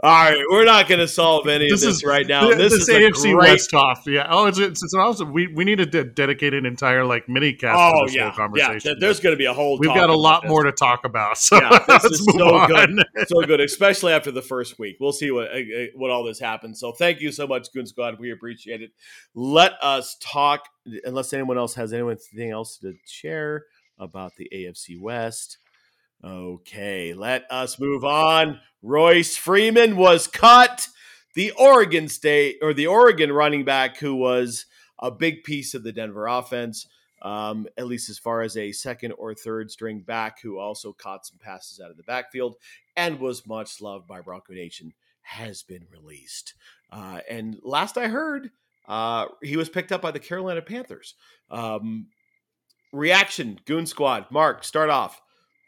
[0.00, 2.48] All right, we're not going to solve any This of this is- right now.
[2.48, 4.02] This this is a AFC great- West off.
[4.06, 4.26] Yeah.
[4.28, 7.52] Oh, it's it's, it's also we, we need to de- dedicate an entire like mini
[7.54, 7.78] cast.
[7.78, 8.36] Oh to this yeah, whole yeah.
[8.36, 8.80] conversation.
[8.80, 9.78] th- There's going to be a whole.
[9.78, 10.48] We've got a lot this.
[10.50, 11.38] more to talk about.
[11.38, 12.68] So Yeah, this let's is move so on.
[12.68, 13.04] good.
[13.28, 14.96] so good, especially after the first week.
[15.00, 16.78] We'll see what uh, uh, what all this happens.
[16.80, 18.18] So thank you so much, Goon Squad.
[18.18, 18.90] We appreciate it.
[19.34, 20.68] Let us talk.
[21.04, 23.64] Unless anyone else has anything else to share
[23.98, 25.58] about the AFC West.
[26.24, 28.60] Okay, let us move on.
[28.82, 30.88] Royce Freeman was cut.
[31.34, 34.66] The Oregon State or the Oregon running back who was
[34.98, 36.86] a big piece of the Denver offense,
[37.22, 41.26] um, at least as far as a second or third string back who also caught
[41.26, 42.56] some passes out of the backfield
[42.96, 46.54] and was much loved by Bronco Nation, has been released.
[46.90, 48.50] Uh, and last I heard,
[48.88, 51.14] uh, he was picked up by the Carolina Panthers.
[51.50, 52.06] Um,
[52.92, 54.26] reaction, Goon Squad.
[54.30, 55.20] Mark, start off.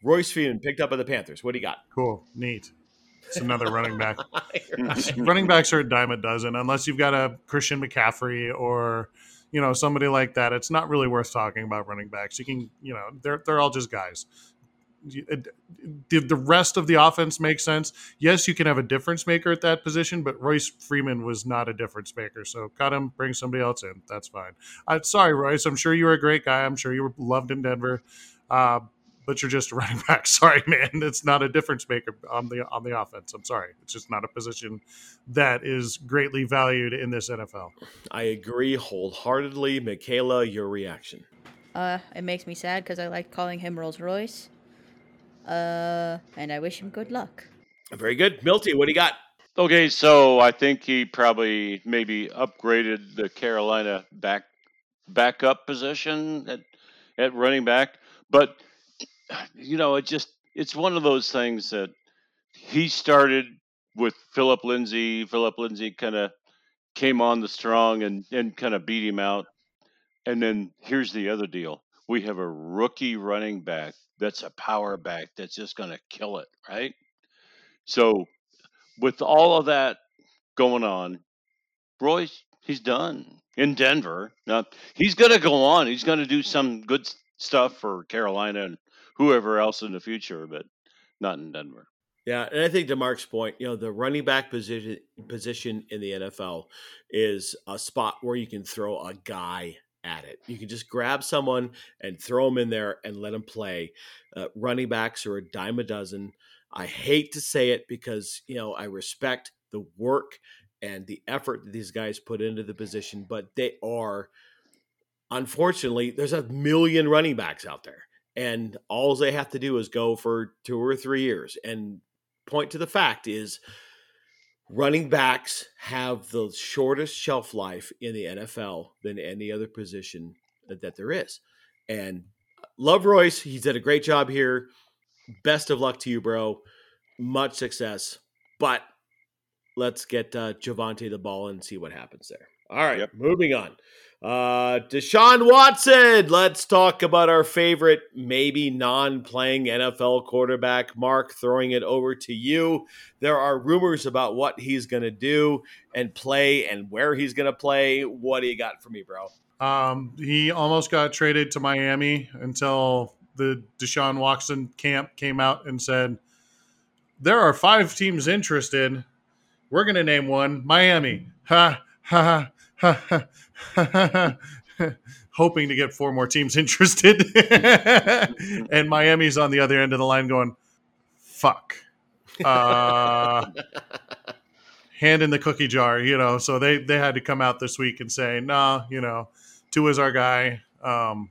[0.02, 1.42] Royce Freeman picked up by the Panthers.
[1.42, 1.78] What do you got?
[1.94, 2.70] Cool, neat.
[3.26, 4.16] It's another running back.
[5.16, 9.11] running backs are a dime a dozen, unless you've got a Christian McCaffrey or
[9.50, 10.52] you know somebody like that.
[10.52, 12.38] It's not really worth talking about running backs.
[12.38, 14.26] You can, you know, they're they're all just guys.
[16.08, 17.92] Did the rest of the offense make sense?
[18.18, 21.68] Yes, you can have a difference maker at that position, but Royce Freeman was not
[21.68, 22.44] a difference maker.
[22.44, 24.02] So cut him, bring somebody else in.
[24.08, 24.52] That's fine.
[24.88, 25.66] I'm sorry, Royce.
[25.66, 26.64] I'm sure you were a great guy.
[26.64, 28.02] I'm sure you were loved in Denver.
[28.50, 28.80] Uh,
[29.28, 30.26] but you're just a running back.
[30.26, 30.88] Sorry, man.
[30.94, 33.34] It's not a difference maker on the on the offense.
[33.34, 33.72] I'm sorry.
[33.82, 34.80] It's just not a position
[35.28, 37.72] that is greatly valued in this NFL.
[38.10, 39.80] I agree wholeheartedly.
[39.80, 41.24] Michaela, your reaction?
[41.74, 44.48] Uh, it makes me sad because I like calling him Rolls Royce.
[45.46, 47.46] Uh, and I wish him good luck.
[47.92, 48.74] Very good, Milty.
[48.74, 49.12] What do you got?
[49.58, 54.44] Okay, so I think he probably maybe upgraded the Carolina back
[55.06, 56.60] backup position at
[57.18, 57.98] at running back,
[58.30, 58.56] but
[59.54, 61.90] you know, it just it's one of those things that
[62.52, 63.46] he started
[63.96, 65.24] with Philip Lindsay.
[65.24, 66.30] Philip Lindsay kind of
[66.94, 69.46] came on the strong and and kind of beat him out.
[70.26, 74.96] And then here's the other deal: we have a rookie running back that's a power
[74.96, 76.94] back that's just going to kill it, right?
[77.84, 78.26] So,
[79.00, 79.98] with all of that
[80.56, 81.20] going on,
[82.00, 84.32] Royce, he's done in Denver.
[84.46, 84.64] Now
[84.94, 85.86] he's going to go on.
[85.86, 88.78] He's going to do some good stuff for Carolina and
[89.18, 90.64] whoever else in the future, but
[91.20, 91.88] not in Denver.
[92.24, 96.00] Yeah, and I think to Mark's point, you know, the running back position position in
[96.00, 96.66] the NFL
[97.11, 100.38] is a spot where you can throw a guy at it.
[100.46, 103.92] You can just grab someone and throw them in there and let them play.
[104.37, 106.33] Uh, running backs are a dime a dozen.
[106.70, 110.38] I hate to say it because you know I respect the work
[110.83, 114.28] and the effort that these guys put into the position, but they are
[115.31, 118.07] unfortunately there's a million running backs out there
[118.38, 122.01] and all they have to do is go for two or three years and
[122.46, 123.59] point to the fact is
[124.70, 130.37] running backs have the shortest shelf life in the NFL than any other position
[130.68, 131.40] that there is.
[131.88, 132.22] And
[132.62, 134.68] uh, love Royce, he's did a great job here.
[135.42, 136.61] Best of luck to you, bro.
[137.18, 138.18] Much success.
[138.61, 138.83] But
[139.77, 142.46] let's get uh, Javonte the ball and see what happens there.
[142.70, 143.11] All right, yep.
[143.14, 143.77] moving on.
[144.20, 146.26] Uh, Deshaun Watson.
[146.26, 150.96] Let's talk about our favorite, maybe non playing NFL quarterback.
[150.96, 152.87] Mark, throwing it over to you.
[153.20, 155.62] There are rumors about what he's going to do
[155.94, 158.02] and play and where he's going to play.
[158.02, 159.28] What do you got for me, bro?
[159.61, 165.81] Um, he almost got traded to Miami until the Deshaun Watson camp came out and
[165.81, 166.18] said,
[167.20, 169.04] There are five teams interested.
[169.70, 171.28] We're going to name one Miami.
[171.48, 173.26] Ha ha, ha, ha
[175.32, 177.24] hoping to get four more teams interested.
[178.70, 180.56] and Miami's on the other end of the line going,
[181.16, 181.76] fuck.
[182.44, 183.46] Uh,
[184.98, 186.38] hand in the cookie jar, you know.
[186.38, 189.28] So they, they had to come out this week and say, nah, you know,
[189.70, 190.60] Tua is our guy.
[190.82, 191.30] Um,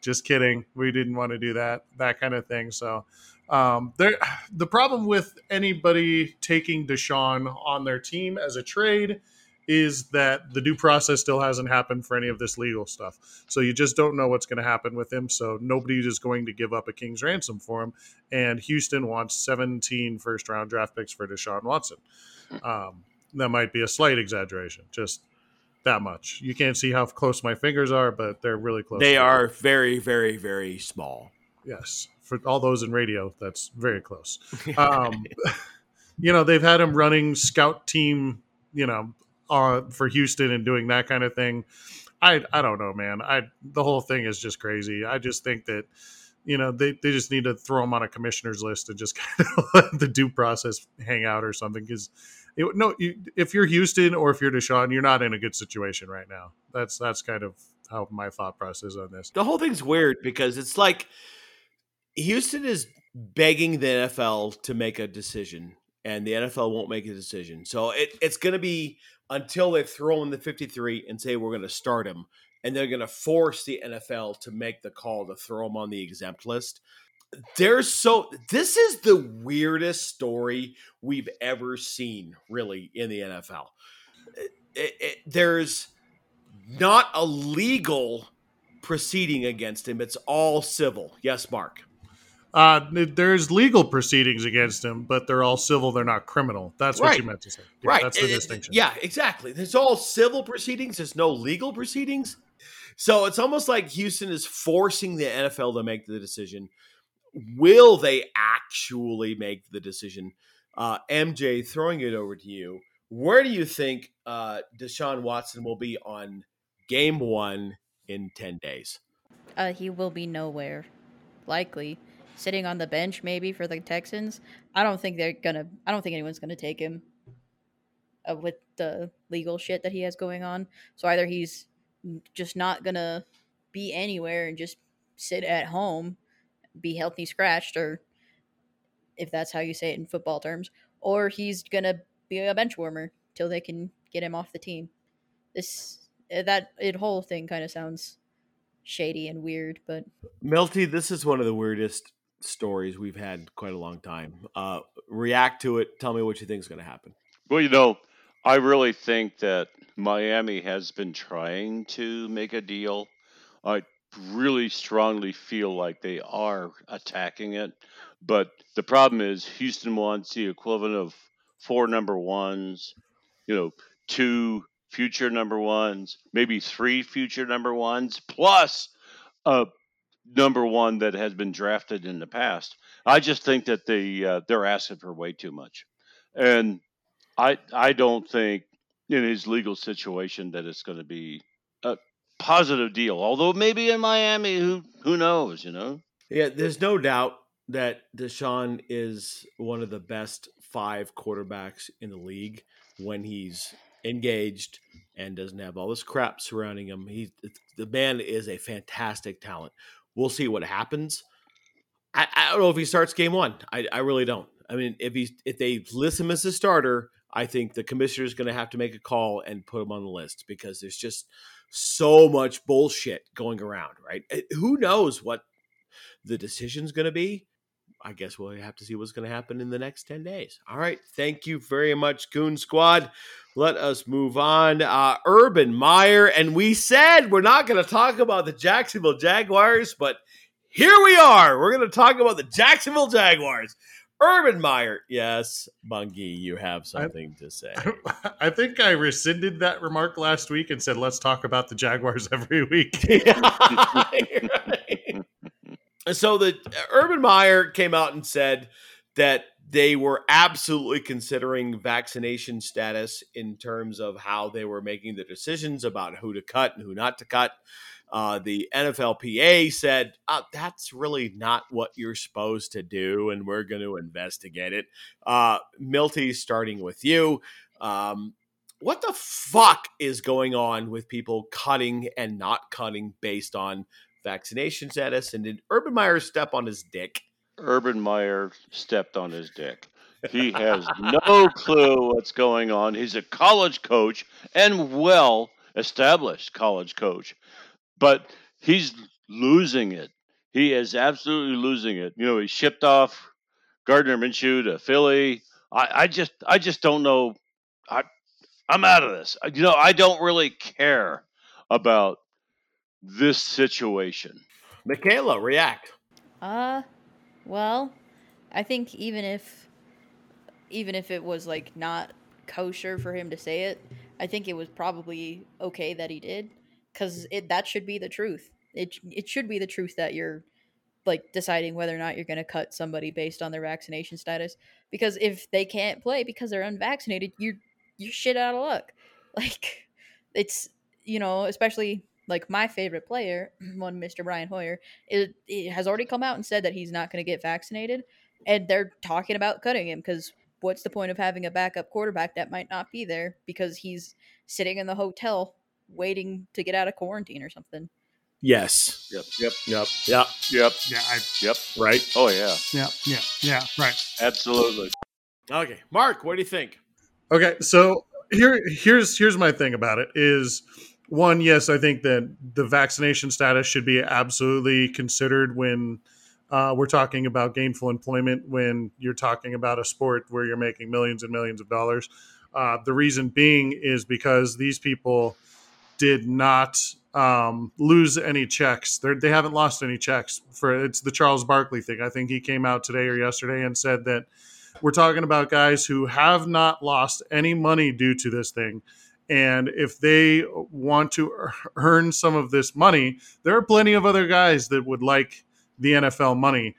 [0.00, 0.64] just kidding.
[0.74, 2.70] We didn't want to do that, that kind of thing.
[2.70, 3.06] So
[3.48, 4.18] um, there,
[4.52, 9.20] the problem with anybody taking Deshaun on their team as a trade–
[9.68, 13.18] is that the due process still hasn't happened for any of this legal stuff.
[13.48, 15.28] So you just don't know what's going to happen with him.
[15.28, 17.92] So nobody is going to give up a king's ransom for him.
[18.32, 21.98] And Houston wants 17 first round draft picks for Deshaun Watson.
[22.62, 23.04] Um,
[23.34, 25.20] that might be a slight exaggeration, just
[25.84, 26.40] that much.
[26.42, 29.00] You can't see how close my fingers are, but they're really close.
[29.00, 31.30] They are very, very, very small.
[31.62, 32.08] Yes.
[32.22, 34.38] For all those in radio, that's very close.
[34.78, 35.24] Um,
[36.18, 38.42] you know, they've had him running scout team,
[38.72, 39.12] you know,
[39.50, 41.64] uh, for Houston and doing that kind of thing.
[42.20, 43.22] I I don't know, man.
[43.22, 45.04] I the whole thing is just crazy.
[45.04, 45.84] I just think that
[46.44, 49.16] you know they, they just need to throw him on a commissioner's list and just
[49.36, 52.10] kind of let the due process hang out or something because
[52.56, 56.08] no you, if you're Houston or if you're Deshaun you're not in a good situation
[56.08, 57.54] right now that's that's kind of
[57.90, 61.06] how my thought process on this the whole thing's weird because it's like
[62.16, 65.76] Houston is begging the NFL to make a decision
[66.08, 68.98] and the NFL won't make a decision so it, it's going to be
[69.30, 72.24] until they throw in the 53 and say we're going to start him
[72.64, 75.90] and they're going to force the NFL to make the call to throw him on
[75.90, 76.80] the exempt list.
[77.56, 83.66] There's so this is the weirdest story we've ever seen really in the NFL.
[84.74, 85.88] It, it, there's
[86.80, 88.28] not a legal
[88.80, 90.00] proceeding against him.
[90.00, 91.16] It's all civil.
[91.20, 91.82] Yes, Mark.
[92.54, 95.92] Uh, there's legal proceedings against him, but they're all civil.
[95.92, 96.72] They're not criminal.
[96.78, 97.18] That's what Right.
[97.18, 97.62] you meant to say.
[97.82, 98.02] Yeah, right.
[98.02, 98.74] That's the It- it- distinction.
[98.74, 99.52] Yeah, exactly.
[99.52, 100.96] There's all civil proceedings.
[100.96, 102.36] There's no legal proceedings.
[102.96, 106.68] So it's almost like Houston is forcing the NFL to make the decision.
[107.56, 110.32] Will they actually make the decision?
[110.76, 112.80] Uh, MJ, throwing it over to you.
[113.10, 116.44] Where do you think uh, Deshaun Watson will be on
[116.88, 117.76] game one
[118.08, 118.98] in 10 days?
[119.56, 120.86] Uh, he will be nowhere,
[121.46, 121.98] likely
[122.38, 124.40] sitting on the bench maybe for the Texans.
[124.74, 125.66] I don't think they're gonna.
[125.86, 127.02] I don't think anyone's gonna take him
[128.28, 130.66] uh, with the legal shit that he has going on.
[130.96, 131.66] So either he's
[132.34, 133.24] just not gonna
[133.72, 134.76] be anywhere and just
[135.16, 136.16] sit at home,
[136.80, 138.00] be healthy scratched, or
[139.16, 140.70] if that's how you say it in football terms,
[141.00, 141.94] or he's gonna
[142.28, 144.88] be a bench warmer till they can get him off the team.
[145.54, 148.18] This uh, that it whole thing kind of sounds
[148.84, 150.04] shady and weird, but
[150.40, 154.34] Milty, this is one of the weirdest stories we've had quite a long time.
[154.54, 155.98] Uh, react to it.
[156.00, 157.14] Tell me what you think is going to happen.
[157.48, 157.98] Well, you know,
[158.44, 163.08] I really think that Miami has been trying to make a deal.
[163.64, 163.82] I
[164.30, 167.72] really strongly feel like they are attacking it.
[168.24, 171.14] But the problem is Houston wants the equivalent of
[171.58, 172.94] four number ones,
[173.46, 173.70] you know,
[174.06, 178.88] two future number ones, maybe three future number ones, plus
[179.44, 179.66] a
[180.36, 182.76] number one that has been drafted in the past.
[183.06, 185.86] I just think that they uh, they're asking for way too much,
[186.34, 186.80] and
[187.36, 188.64] I I don't think
[189.08, 191.40] in his legal situation that it's going to be
[191.84, 191.96] a
[192.38, 193.18] positive deal.
[193.18, 195.64] Although maybe in Miami, who who knows?
[195.64, 196.00] You know.
[196.30, 197.34] Yeah, there's no doubt
[197.68, 202.62] that Deshaun is one of the best five quarterbacks in the league
[202.98, 203.74] when he's
[204.04, 204.78] engaged
[205.16, 207.06] and doesn't have all this crap surrounding him.
[207.06, 207.32] He
[207.76, 209.72] the man is a fantastic talent.
[210.18, 211.22] We'll see what happens.
[212.12, 213.54] I, I don't know if he starts game one.
[213.70, 214.48] I, I really don't.
[214.68, 218.24] I mean, if he's if they list him as a starter, I think the commissioner
[218.24, 220.80] is going to have to make a call and put him on the list because
[220.80, 221.28] there's just
[221.70, 223.92] so much bullshit going around.
[224.04, 224.24] Right?
[224.30, 225.42] Eh, Who knows what
[226.24, 227.46] the decision's going to be?
[228.02, 230.58] I guess we'll have to see what's going to happen in the next 10 days.
[230.68, 230.98] All right.
[231.16, 233.10] Thank you very much, Goon Squad.
[233.58, 234.82] Let us move on.
[234.82, 236.26] Uh, Urban Meyer.
[236.26, 240.18] And we said we're not going to talk about the Jacksonville Jaguars, but
[240.68, 241.58] here we are.
[241.58, 243.74] We're going to talk about the Jacksonville Jaguars.
[244.20, 245.00] Urban Meyer.
[245.08, 247.74] Yes, Bungie, you have something to say.
[248.40, 252.28] I think I rescinded that remark last week and said, let's talk about the Jaguars
[252.32, 252.94] every week.
[256.12, 256.56] so the
[256.92, 258.68] Urban Meyer came out and said
[259.16, 265.24] that they were absolutely considering vaccination status in terms of how they were making the
[265.24, 267.52] decisions about who to cut and who not to cut.
[268.10, 273.64] Uh, the NFLPA said uh, that's really not what you're supposed to do, and we're
[273.64, 274.86] going to investigate it.
[275.26, 277.42] Uh, Milty, starting with you,
[277.82, 278.32] um,
[278.80, 283.84] what the fuck is going on with people cutting and not cutting based on
[284.24, 285.34] vaccination status?
[285.34, 287.20] And did Urban Meyer step on his dick?
[287.58, 289.88] Urban Meyer stepped on his dick.
[290.30, 292.94] He has no clue what's going on.
[292.94, 297.36] He's a college coach and well established college coach,
[297.98, 298.28] but
[298.60, 298.94] he's
[299.28, 300.10] losing it.
[300.50, 302.14] He is absolutely losing it.
[302.16, 303.30] You know, he shipped off
[303.86, 305.42] Gardner Minshew to Philly.
[305.70, 307.34] I, I just, I just don't know.
[307.88, 308.02] I,
[308.68, 309.36] I'm out of this.
[309.54, 311.22] You know, I don't really care
[311.70, 312.18] about
[313.02, 314.40] this situation.
[314.84, 315.92] Michaela, react.
[316.40, 316.82] Uh,
[317.48, 317.92] well,
[318.52, 319.68] I think even if
[320.70, 322.12] even if it was like not
[322.46, 323.80] kosher for him to say it,
[324.20, 326.50] I think it was probably okay that he did
[326.94, 328.50] cuz it that should be the truth.
[328.74, 330.44] It it should be the truth that you're
[331.06, 334.56] like deciding whether or not you're going to cut somebody based on their vaccination status
[334.90, 337.56] because if they can't play because they're unvaccinated, you're
[337.96, 338.92] you're shit out of luck.
[339.36, 339.88] Like
[340.34, 340.70] it's
[341.04, 344.22] you know, especially like my favorite player, one Mr.
[344.22, 347.30] Brian Hoyer, it, it has already come out and said that he's not going to
[347.30, 348.04] get vaccinated,
[348.46, 352.34] and they're talking about cutting him because what's the point of having a backup quarterback
[352.34, 354.14] that might not be there because he's
[354.46, 355.54] sitting in the hotel
[355.88, 357.88] waiting to get out of quarantine or something.
[358.40, 359.08] Yes.
[359.10, 359.86] Yep, yep, Yep.
[360.06, 360.26] Yep.
[360.52, 361.56] yep, Yeah, I, yep.
[361.76, 362.12] Right.
[362.14, 364.00] Oh yeah, yeah, yeah, yeah, right.
[364.20, 364.90] absolutely.
[365.50, 365.78] Okay.
[365.90, 366.78] Mark, what do you think?
[367.32, 370.62] Okay, so here here's here's my thing about it is
[371.08, 376.00] one, yes, I think that the vaccination status should be absolutely considered when
[376.50, 380.90] uh, we're talking about gainful employment, when you're talking about a sport where you're making
[380.90, 382.08] millions and millions of dollars.
[382.54, 385.36] Uh, the reason being is because these people
[385.98, 386.78] did not
[387.14, 388.98] um, lose any checks.
[388.98, 392.00] They're, they haven't lost any checks for it's the Charles Barkley thing.
[392.00, 394.26] I think he came out today or yesterday and said that
[394.80, 398.82] we're talking about guys who have not lost any money due to this thing.
[399.28, 401.32] And if they want to
[401.76, 405.44] earn some of this money, there are plenty of other guys that would like
[405.78, 406.74] the NFL money.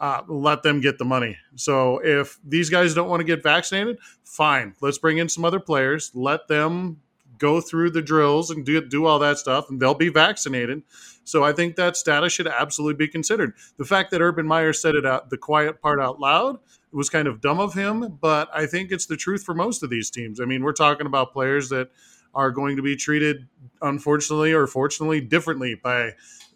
[0.00, 1.36] Uh, let them get the money.
[1.54, 4.74] So if these guys don't want to get vaccinated, fine.
[4.80, 6.10] Let's bring in some other players.
[6.12, 7.00] Let them
[7.38, 10.82] go through the drills and do, do all that stuff, and they'll be vaccinated.
[11.24, 13.54] So I think that status should absolutely be considered.
[13.78, 16.58] The fact that Urban Meyer said it out, the quiet part out loud,
[16.92, 19.82] it was kind of dumb of him, but I think it's the truth for most
[19.82, 20.40] of these teams.
[20.40, 21.88] I mean, we're talking about players that
[22.34, 23.48] are going to be treated,
[23.80, 26.12] unfortunately or fortunately, differently by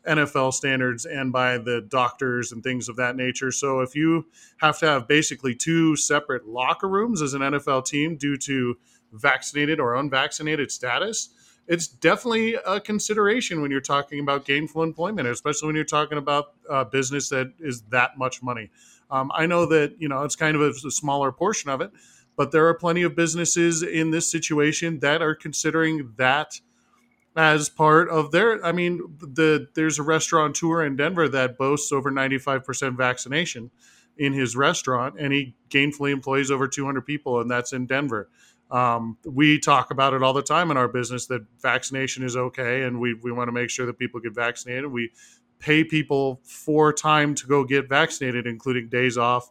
[0.06, 3.50] NFL standards and by the doctors and things of that nature.
[3.50, 4.26] So if you
[4.58, 8.76] have to have basically two separate locker rooms as an NFL team due to
[9.12, 11.30] vaccinated or unvaccinated status,
[11.66, 16.52] it's definitely a consideration when you're talking about gainful employment, especially when you're talking about
[16.70, 18.70] a business that is that much money.
[19.10, 21.90] Um, I know that you know it's kind of a, a smaller portion of it,
[22.36, 26.60] but there are plenty of businesses in this situation that are considering that
[27.36, 32.10] as part of their i mean the there's a restaurateur in denver that boasts over
[32.10, 33.70] 95% vaccination
[34.18, 38.28] in his restaurant and he gainfully employs over 200 people and that's in denver.
[38.70, 42.82] Um, we talk about it all the time in our business that vaccination is okay
[42.82, 44.90] and we, we want to make sure that people get vaccinated.
[44.90, 45.12] We
[45.58, 49.50] pay people for time to go get vaccinated including days off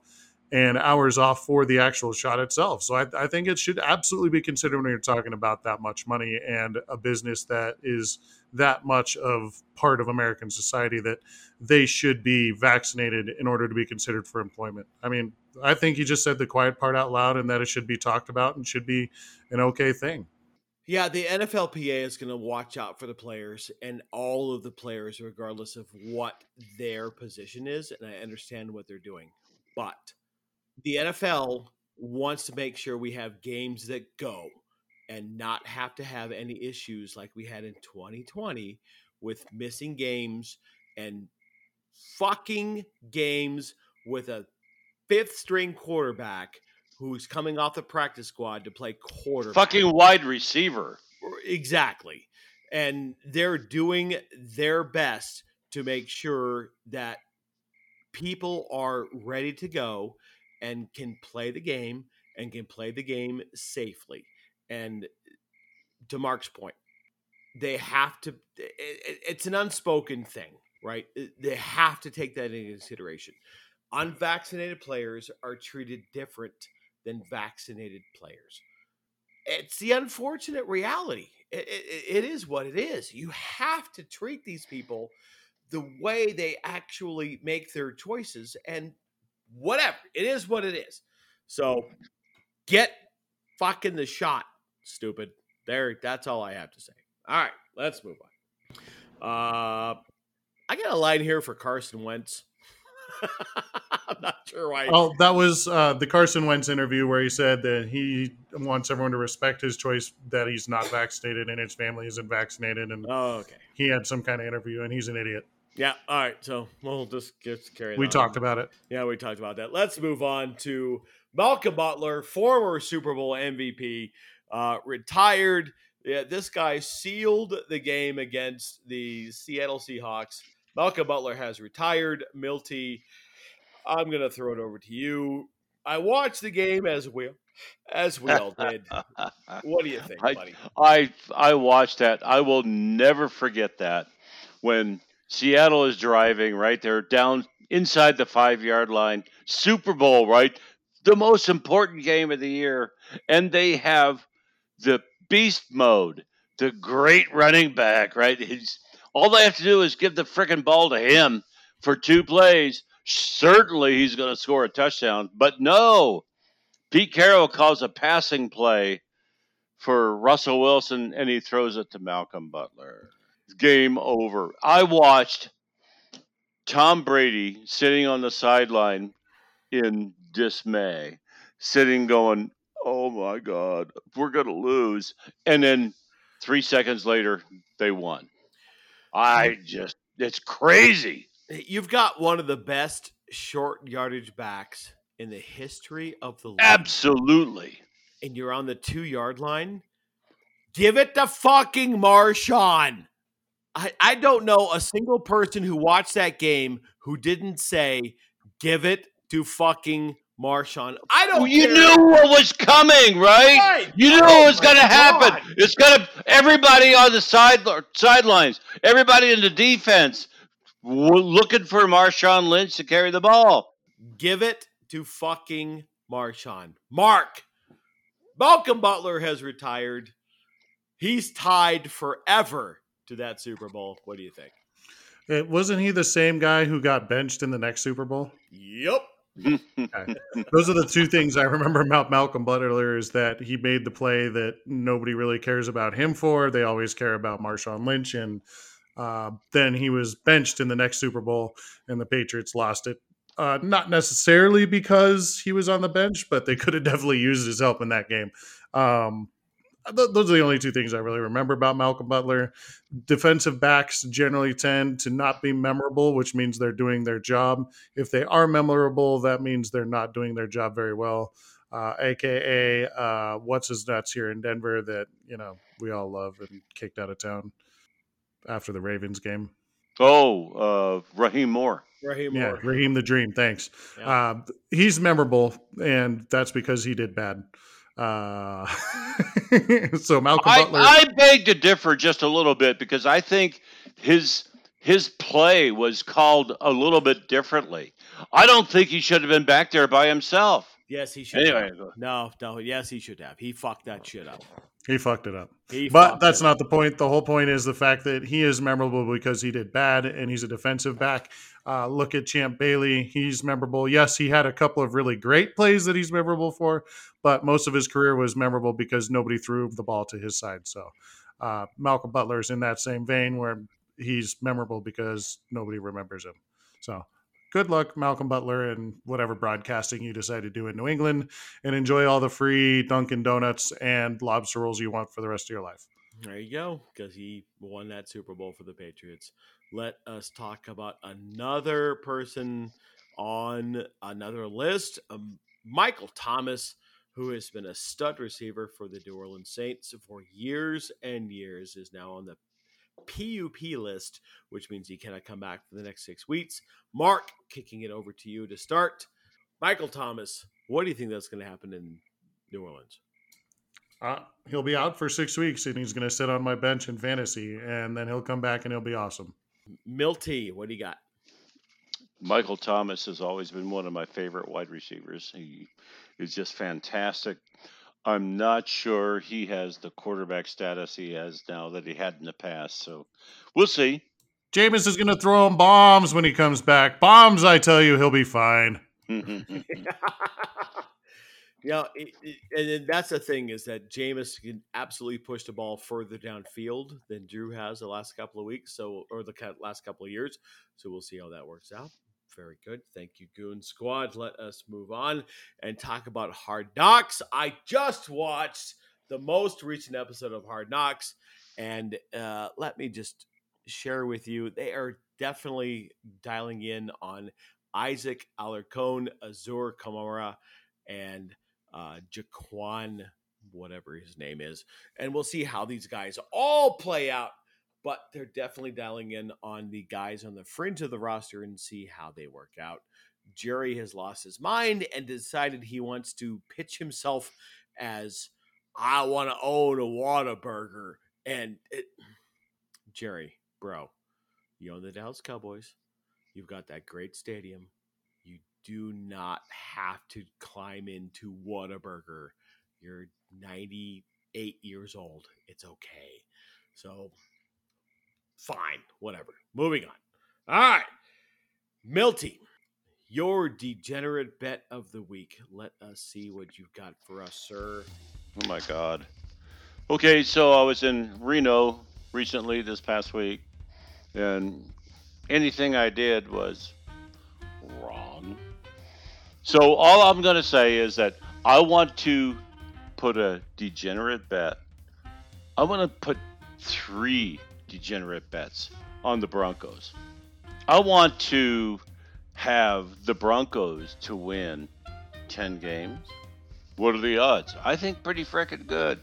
[0.52, 2.84] and hours off for the actual shot itself.
[2.84, 6.06] So I, I, think it should absolutely be considered when you're talking about that much
[6.06, 8.20] money and a business that is
[8.54, 11.18] that much of part of American society that
[11.60, 14.86] they should be vaccinated in order to be considered for employment.
[15.02, 15.34] I mean,
[15.64, 17.98] I think you just said the quiet part out loud and that it should be
[17.98, 19.10] talked about and should be
[19.52, 20.28] an okay thing.
[20.88, 24.70] Yeah, the NFLPA is going to watch out for the players and all of the
[24.70, 26.44] players, regardless of what
[26.78, 27.92] their position is.
[27.92, 29.32] And I understand what they're doing.
[29.76, 30.14] But
[30.84, 31.68] the NFL
[31.98, 34.48] wants to make sure we have games that go
[35.10, 38.80] and not have to have any issues like we had in 2020
[39.22, 40.60] with missing games
[40.98, 41.28] and
[42.18, 43.74] fucking games
[44.06, 44.46] with a
[45.08, 46.56] fifth string quarterback
[47.00, 51.00] who's coming off the practice squad to play quarter Fucking wide receiver.
[51.44, 52.28] Exactly.
[52.72, 54.16] And they're doing
[54.56, 57.18] their best to make sure that
[58.14, 60.16] people are ready to go
[60.62, 62.06] and can play the game
[62.38, 64.26] and can play the game safely.
[64.70, 65.08] And
[66.10, 66.76] to Mark's point,
[67.60, 70.52] they have to, it, it's an unspoken thing,
[70.84, 71.06] right?
[71.42, 73.34] They have to take that into consideration.
[73.92, 76.54] Unvaccinated players are treated different
[77.06, 78.62] than vaccinated players.
[79.46, 81.28] It's the unfortunate reality.
[81.52, 83.14] It, it, it is what it is.
[83.14, 85.10] You have to treat these people
[85.70, 88.58] the way they actually make their choices.
[88.68, 88.94] And
[89.54, 89.98] whatever.
[90.14, 91.02] It is what it is.
[91.48, 91.86] So
[92.68, 92.92] get
[93.60, 94.46] fucking the shot,
[94.84, 95.30] stupid.
[95.68, 96.94] There, that's all I have to say.
[97.28, 98.30] All right, let's move on.
[99.22, 99.96] Uh
[100.68, 102.44] I got a line here for Carson Wentz.
[104.08, 104.88] I'm not sure why.
[104.92, 109.12] Oh, that was uh, the Carson Wentz interview where he said that he wants everyone
[109.12, 112.92] to respect his choice that he's not vaccinated and his family isn't vaccinated.
[112.92, 113.56] And oh, okay.
[113.74, 115.46] he had some kind of interview and he's an idiot.
[115.76, 115.94] Yeah.
[116.08, 116.38] All right.
[116.42, 117.98] So we'll just, just carry.
[117.98, 118.70] We talked about it.
[118.90, 119.74] Yeah, we talked about that.
[119.74, 121.02] Let's move on to
[121.34, 124.12] Malcolm Butler, former Super Bowl MVP,
[124.52, 125.74] uh, retired.
[126.06, 130.42] Yeah, this guy sealed the game against the Seattle Seahawks.
[130.76, 132.26] Malcolm Butler has retired.
[132.34, 133.04] Milty,
[133.86, 135.50] I'm gonna throw it over to you.
[135.86, 137.30] I watched the game as we
[137.92, 138.84] as we all did.
[139.64, 140.56] what do you think, buddy?
[140.78, 142.26] I I watched that.
[142.26, 144.08] I will never forget that
[144.62, 146.82] when Seattle is driving, right?
[146.82, 149.24] They're down inside the five yard line.
[149.46, 150.58] Super Bowl, right?
[151.04, 152.92] The most important game of the year.
[153.30, 154.26] And they have
[154.80, 156.26] the beast mode,
[156.58, 158.40] the great running back, right?
[158.40, 158.80] He's,
[159.16, 161.42] all they have to do is give the freaking ball to him
[161.82, 162.84] for two plays.
[163.06, 165.30] Certainly he's going to score a touchdown.
[165.34, 166.26] But no,
[166.92, 169.02] Pete Carroll calls a passing play
[169.78, 173.10] for Russell Wilson and he throws it to Malcolm Butler
[173.58, 174.54] game over.
[174.62, 175.50] I watched
[176.66, 179.14] Tom Brady sitting on the sideline
[179.72, 181.20] in dismay,
[181.60, 182.52] sitting going,
[182.84, 185.14] "Oh my God, we're going to lose!"
[185.46, 185.94] And then
[186.42, 187.44] three seconds later,
[187.78, 188.28] they won.
[189.16, 191.30] I just, it's crazy.
[191.50, 196.60] You've got one of the best short yardage backs in the history of the league.
[196.60, 197.80] Absolutely.
[198.22, 199.82] And you're on the two yard line.
[200.74, 203.08] Give it to fucking Marshawn.
[203.74, 208.16] I, I don't know a single person who watched that game who didn't say,
[208.60, 211.40] "Give it to fucking Marshawn." I don't.
[211.40, 211.74] Well, you care.
[211.74, 213.58] knew what was coming, right?
[213.58, 213.92] Right.
[213.96, 215.54] You knew Oh it was oh going to happen.
[215.58, 217.62] It's going to everybody on the side
[217.96, 220.28] sidelines, everybody in the defense,
[220.84, 223.74] w- looking for Marshawn Lynch to carry the ball.
[224.18, 226.74] Give it to fucking Marshawn.
[226.92, 227.44] Mark.
[228.38, 230.12] Malcolm Butler has retired.
[230.98, 233.98] He's tied forever to that Super Bowl.
[234.06, 234.52] What do you think?
[235.28, 238.32] It, wasn't he the same guy who got benched in the next Super Bowl?
[238.52, 239.02] Yep.
[239.38, 243.92] Those are the two things I remember about Malcolm Butler is that he made the
[243.92, 246.50] play that nobody really cares about him for.
[246.50, 248.42] They always care about Marshawn Lynch, and
[248.96, 251.56] uh, then he was benched in the next Super Bowl,
[251.88, 252.98] and the Patriots lost it.
[253.38, 257.46] Uh, not necessarily because he was on the bench, but they could have definitely used
[257.46, 258.32] his help in that game.
[258.74, 259.28] Um,
[259.94, 262.54] those are the only two things I really remember about Malcolm Butler.
[263.06, 267.72] Defensive backs generally tend to not be memorable, which means they're doing their job.
[267.96, 271.34] If they are memorable, that means they're not doing their job very well.
[271.72, 276.36] Uh, AKA, uh, what's his nuts here in Denver that you know we all love
[276.40, 277.52] and kicked out of town
[278.48, 279.50] after the Ravens game.
[280.00, 281.84] oh, uh, Rahim Moore.
[282.04, 282.60] Rahim Yeah, Moore.
[282.64, 283.32] Rahim the Dream.
[283.34, 283.70] Thanks.
[283.98, 284.08] Yeah.
[284.10, 287.44] Uh, he's memorable, and that's because he did bad.
[287.98, 288.66] Uh,
[289.98, 290.80] so Malcolm I, Butler.
[290.82, 293.62] I beg to differ just a little bit because I think
[293.96, 294.46] his
[294.80, 297.94] his play was called a little bit differently.
[298.32, 300.78] I don't think he should have been back there by himself.
[300.88, 301.42] Yes, he should.
[301.42, 301.98] Anyway, have.
[301.98, 302.58] No, no.
[302.60, 303.40] Yes, he should have.
[303.40, 304.44] He fucked that shit up.
[304.88, 305.50] He fucked it up.
[305.70, 306.98] He But that's not the point.
[306.98, 310.30] The whole point is the fact that he is memorable because he did bad and
[310.30, 311.32] he's a defensive back.
[311.66, 313.04] Uh, look at Champ Bailey.
[313.04, 313.88] He's memorable.
[313.88, 316.84] Yes, he had a couple of really great plays that he's memorable for,
[317.24, 320.68] but most of his career was memorable because nobody threw the ball to his side.
[320.68, 320.90] So
[321.42, 323.64] uh, Malcolm Butler is in that same vein where
[323.98, 326.34] he's memorable because nobody remembers him.
[326.82, 327.06] So
[327.52, 331.32] good luck, Malcolm Butler, and whatever broadcasting you decide to do in New England,
[331.64, 335.46] and enjoy all the free Dunkin' Donuts and lobster rolls you want for the rest
[335.46, 335.86] of your life.
[336.22, 339.32] There you go, because he won that Super Bowl for the Patriots.
[339.74, 342.72] Let us talk about another person
[343.18, 345.00] on another list.
[345.10, 346.76] Um, Michael Thomas,
[347.16, 351.76] who has been a stud receiver for the New Orleans Saints for years and years,
[351.76, 352.38] is now on the
[353.06, 356.62] PUP list, which means he cannot come back for the next six weeks.
[356.94, 359.06] Mark, kicking it over to you to start.
[359.62, 361.98] Michael Thomas, what do you think that's going to happen in
[362.52, 363.00] New Orleans?
[364.02, 366.90] Uh, he'll be out for six weeks and he's going to sit on my bench
[366.90, 369.34] in fantasy, and then he'll come back and he'll be awesome.
[369.86, 370.98] Milty, what do you got?
[372.22, 375.32] Michael Thomas has always been one of my favorite wide receivers.
[375.34, 375.68] He
[376.18, 377.38] is just fantastic.
[378.06, 382.26] I'm not sure he has the quarterback status he has now that he had in
[382.26, 382.84] the past.
[382.84, 383.08] So
[383.56, 384.04] we'll see.
[384.54, 387.00] Jameis is going to throw him bombs when he comes back.
[387.00, 388.80] Bombs, I tell you, he'll be fine.
[391.66, 395.52] Yeah, it, it, and then that's the thing is that Jameis can absolutely push the
[395.52, 399.84] ball further downfield than Drew has the last couple of weeks, so or the last
[399.84, 400.38] couple of years.
[400.76, 401.90] So we'll see how that works out.
[402.36, 404.16] Very good, thank you, Goon Squad.
[404.16, 405.24] Let us move on
[405.64, 407.22] and talk about Hard Knocks.
[407.32, 408.76] I just watched
[409.10, 411.16] the most recent episode of Hard Knocks,
[411.58, 413.26] and uh, let me just
[413.68, 417.32] share with you they are definitely dialing in on
[417.74, 420.36] Isaac Alarcon, Azur Kamara,
[420.90, 421.36] and
[421.74, 423.06] uh, Jaquan,
[423.52, 424.66] whatever his name is.
[425.00, 427.32] And we'll see how these guys all play out.
[427.86, 431.58] But they're definitely dialing in on the guys on the fringe of the roster and
[431.58, 432.82] see how they work out.
[433.36, 437.32] Jerry has lost his mind and decided he wants to pitch himself
[437.80, 438.30] as
[438.76, 440.96] I want to own a Whataburger.
[441.28, 441.86] And it,
[442.92, 443.92] Jerry, bro,
[444.60, 445.76] you own the Dallas Cowboys.
[446.34, 447.68] You've got that great stadium.
[448.24, 452.30] You do not have to climb into Whataburger.
[452.82, 453.10] You're
[453.40, 455.28] 98 years old.
[455.48, 456.24] It's okay.
[456.74, 457.12] So,
[458.38, 459.34] fine, whatever.
[459.54, 459.92] Moving on.
[460.48, 460.84] All right.
[461.84, 462.40] Milty,
[463.08, 465.38] your degenerate bet of the week.
[465.52, 467.84] Let us see what you've got for us, sir.
[468.44, 469.06] Oh my God.
[469.90, 471.80] Okay, so I was in Reno
[472.12, 473.42] recently this past week,
[474.16, 474.64] and
[475.30, 476.74] anything I did was
[477.82, 478.36] wrong.
[479.44, 482.36] So all I'm going to say is that I want to
[482.98, 484.58] put a degenerate bet.
[485.56, 486.18] I want to put
[486.60, 488.70] three degenerate bets
[489.04, 489.94] on the Broncos.
[490.68, 491.80] I want to
[492.34, 494.68] have the Broncos to win
[495.28, 496.00] 10 games.
[496.76, 497.56] What are the odds?
[497.64, 499.00] I think pretty frickin' good.